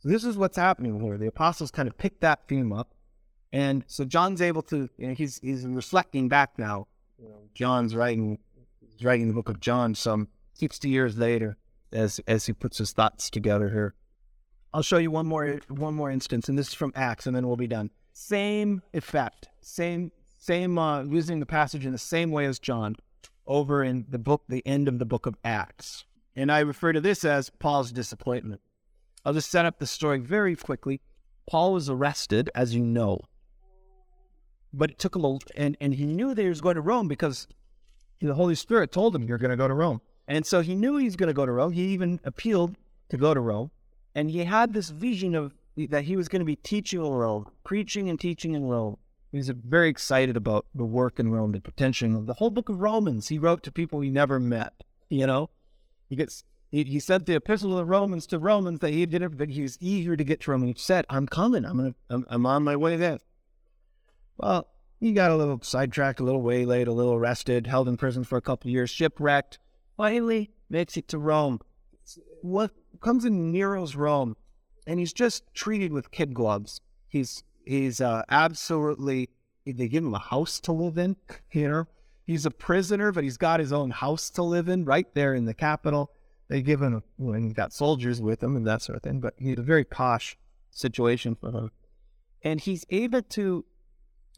[0.00, 1.18] So this is what's happening here.
[1.18, 2.94] The apostles kind of picked that theme up
[3.52, 6.86] and so John's able to, you know, he's he's reflecting back now.
[7.54, 8.38] John's writing,
[8.80, 11.56] he's writing the book of John some 60 years later
[11.92, 13.94] as as he puts his thoughts together here.
[14.72, 17.46] I'll show you one more one more instance, and this is from Acts, and then
[17.46, 17.90] we'll be done.
[18.12, 22.96] Same effect, same same uh, using the passage in the same way as John,
[23.46, 26.06] over in the book, the end of the book of Acts.
[26.34, 28.62] And I refer to this as Paul's disappointment.
[29.24, 31.02] I'll just set up the story very quickly.
[31.46, 33.20] Paul was arrested, as you know.
[34.72, 37.06] But it took a little, and, and he knew that he was going to Rome
[37.06, 37.46] because
[38.20, 40.00] the Holy Spirit told him, You're going to go to Rome.
[40.26, 41.72] And so he knew he was going to go to Rome.
[41.72, 42.76] He even appealed
[43.10, 43.72] to go to Rome.
[44.14, 47.50] And he had this vision of that he was going to be teaching in Rome,
[47.64, 48.96] preaching and teaching in Rome.
[49.30, 52.16] He was very excited about the work in Rome, the potential.
[52.16, 54.72] of The whole book of Romans, he wrote to people he never met.
[55.08, 55.50] You know,
[56.08, 59.36] he gets he, he sent the epistle of the Romans to Romans that he did
[59.36, 60.64] but he was eager to get to Rome.
[60.64, 61.64] He said, "I'm coming.
[61.64, 61.94] I'm gonna.
[62.08, 63.18] I'm, I'm on my way there."
[64.36, 64.68] Well,
[64.98, 68.36] he got a little sidetracked, a little waylaid, a little arrested, held in prison for
[68.36, 69.58] a couple years, shipwrecked.
[69.96, 71.60] Finally, makes it to Rome.
[72.42, 74.36] What comes in Nero's Rome,
[74.86, 76.80] and he's just treated with kid gloves.
[77.08, 79.30] He's he's uh, absolutely.
[79.64, 81.16] They give him a house to live in.
[81.52, 81.86] You know,
[82.24, 85.44] he's a prisoner, but he's got his own house to live in right there in
[85.44, 86.10] the capital.
[86.48, 89.20] They give him, well, and he's got soldiers with him and that sort of thing.
[89.20, 90.36] But he's a very posh
[90.70, 91.70] situation for him,
[92.42, 93.64] and he's able to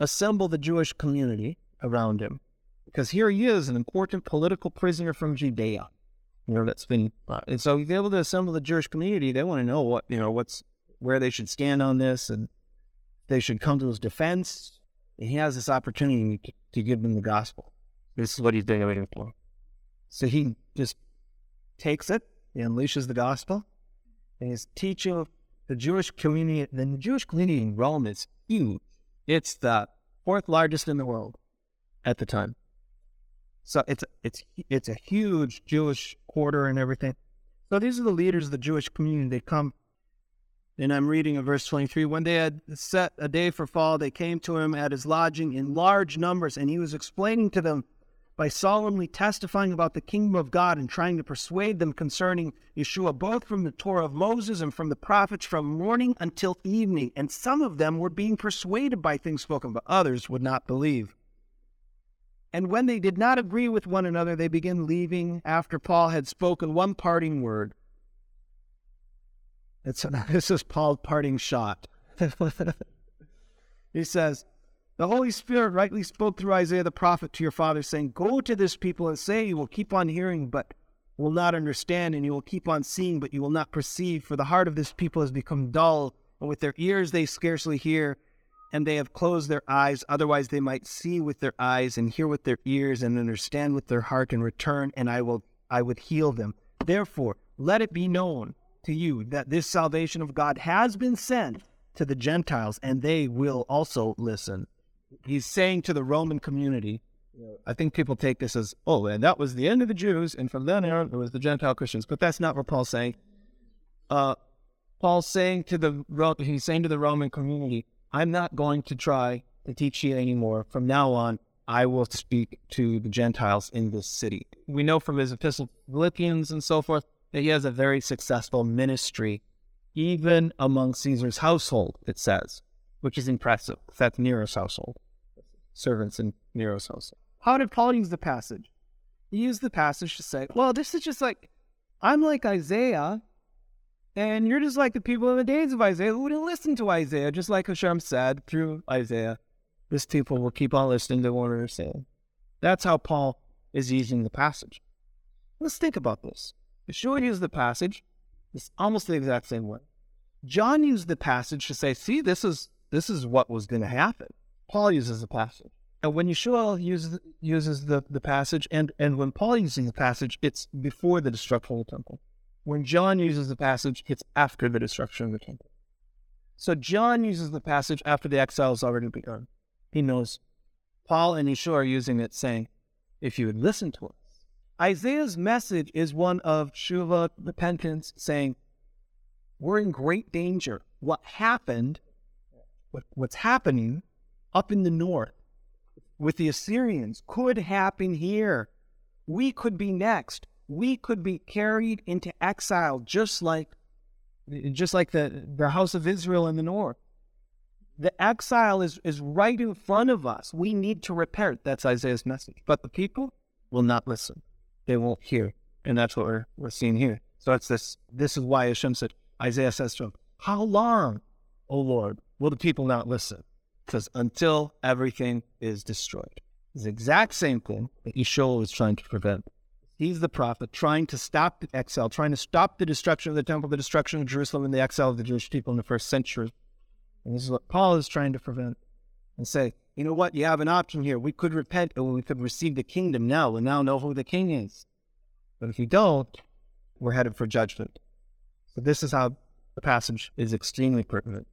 [0.01, 2.41] assemble the Jewish community around him
[2.85, 5.89] because here he is, an important political prisoner from Judea.
[6.47, 9.33] You know, that's been, uh, and so he's able to assemble the Jewish community.
[9.33, 10.63] They want to know what, you know, what's,
[10.99, 12.49] where they should stand on this and
[13.29, 14.79] they should come to his defense.
[15.19, 17.73] And he has this opportunity to, to give them the gospel.
[18.17, 19.33] This is what he's doing waiting for.
[20.09, 20.97] So he just
[21.79, 22.23] takes it,
[22.55, 23.65] he unleashes the gospel,
[24.41, 25.27] and he's teaching
[25.69, 26.69] the Jewish community.
[26.73, 28.81] The Jewish community in Rome is huge.
[29.27, 29.89] It's the
[30.25, 31.39] fourth largest in the world
[32.05, 32.57] at the time.
[33.65, 37.15] So it's it's it's a huge Jewish quarter and everything.
[37.71, 39.31] So these are the leaders of the Jewish community.
[39.31, 39.73] They come,
[40.79, 42.05] and I'm reading in verse 23.
[42.07, 45.53] When they had set a day for Paul, they came to him at his lodging
[45.53, 47.85] in large numbers, and he was explaining to them
[48.37, 53.17] by solemnly testifying about the kingdom of God and trying to persuade them concerning Yeshua,
[53.17, 57.13] both from the Torah of Moses and from the prophets, from morning until evening.
[57.15, 61.15] And some of them were being persuaded by things spoken, but others would not believe.
[62.55, 66.27] And when they did not agree with one another, they began leaving after Paul had
[66.27, 67.75] spoken one parting word.
[69.85, 71.87] It's, this is Paul's parting shot.
[73.93, 74.45] he says,
[74.97, 78.57] The Holy Spirit rightly spoke through Isaiah the prophet to your father, saying, Go to
[78.57, 80.75] this people and say, You will keep on hearing, but
[81.17, 84.25] will not understand, and you will keep on seeing, but you will not perceive.
[84.25, 87.77] For the heart of this people has become dull, and with their ears they scarcely
[87.77, 88.19] hear
[88.73, 90.03] and they have closed their eyes.
[90.09, 93.89] Otherwise, they might see with their eyes and hear with their ears and understand with
[93.89, 96.55] their heart and return, and I will I would heal them.
[96.85, 98.55] Therefore, let it be known
[98.85, 101.63] to you that this salvation of God has been sent
[101.95, 104.67] to the Gentiles, and they will also listen.
[105.27, 107.01] He's saying to the Roman community,
[107.67, 110.35] I think people take this as, oh, and that was the end of the Jews,
[110.35, 112.07] and from then on it was the Gentile Christians.
[112.07, 113.15] But that's not what Paul's saying.
[114.11, 114.35] Uh,
[115.01, 116.05] Paul's saying to the
[116.39, 120.67] he's saying to the Roman community, I'm not going to try to teach you anymore.
[120.69, 124.47] From now on, I will speak to the Gentiles in this city.
[124.67, 128.01] We know from his epistle to Philippians and so forth that he has a very
[128.01, 129.43] successful ministry,
[129.95, 132.63] even among Caesar's household, it says,
[133.01, 133.79] which is impressive.
[133.97, 134.97] That's Nero's household,
[135.73, 137.19] servants in Nero's household.
[137.41, 138.71] How did Paul use the passage?
[139.31, 141.49] He used the passage to say, well, this is just like,
[142.01, 143.23] I'm like Isaiah
[144.15, 146.91] and you're just like the people in the days of Isaiah who didn't listen to
[146.91, 149.39] Isaiah, just like Hashem said through Isaiah.
[149.89, 152.05] This people will keep on listening, they won't understand.
[152.61, 154.83] That's how Paul is using the passage.
[155.61, 156.55] Let's think about this.
[156.91, 158.05] Yeshua used the passage,
[158.55, 159.81] it's almost the exact same way.
[160.45, 163.89] John used the passage to say, see, this is this is what was going to
[163.89, 164.29] happen.
[164.71, 165.73] Paul uses the passage.
[166.03, 170.39] And when Yeshua uses uses the, the passage and, and when Paul uses the passage,
[170.43, 172.21] it's before the destruction of the temple.
[172.65, 175.71] When John uses the passage, it's after the destruction of the temple.
[176.57, 179.47] So John uses the passage after the exile has already begun.
[179.91, 180.39] He knows.
[181.07, 182.69] Paul and Yeshua are using it, saying,
[183.21, 184.15] if you would listen to us.
[184.83, 188.57] Isaiah's message is one of Shuva repentance, saying,
[189.61, 190.83] we're in great danger.
[190.99, 192.01] What happened,
[192.91, 194.03] what, what's happening
[194.53, 195.35] up in the north
[196.19, 198.69] with the Assyrians could happen here.
[199.27, 203.69] We could be next we could be carried into exile just like
[204.73, 206.97] just like the, the house of Israel in the north.
[207.99, 210.53] The exile is, is right in front of us.
[210.53, 211.61] We need to repent.
[211.63, 212.57] That's Isaiah's message.
[212.67, 213.33] But the people
[213.71, 214.43] will not listen.
[214.87, 215.55] They won't hear.
[215.85, 217.21] And that's what we're, we're seeing here.
[217.39, 221.21] So it's this this is why Hashem said, Isaiah says to him, How long,
[221.69, 223.43] O Lord, will the people not listen?
[223.85, 226.41] Because until everything is destroyed.
[226.75, 229.45] It's the exact same thing that Yeshua was trying to prevent
[230.03, 233.45] He's the prophet trying to stop the exile, trying to stop the destruction of the
[233.45, 236.09] temple, the destruction of Jerusalem, and the exile of the Jewish people in the first
[236.09, 236.53] century.
[237.25, 238.79] And this is what Paul is trying to prevent
[239.37, 240.35] and say, you know what?
[240.35, 241.19] You have an option here.
[241.19, 244.25] We could repent and we could receive the kingdom now and now know who the
[244.25, 244.87] king is.
[245.61, 246.35] But if you don't,
[246.99, 247.99] we're headed for judgment.
[248.75, 249.37] So this is how
[249.75, 251.47] the passage is extremely pertinent.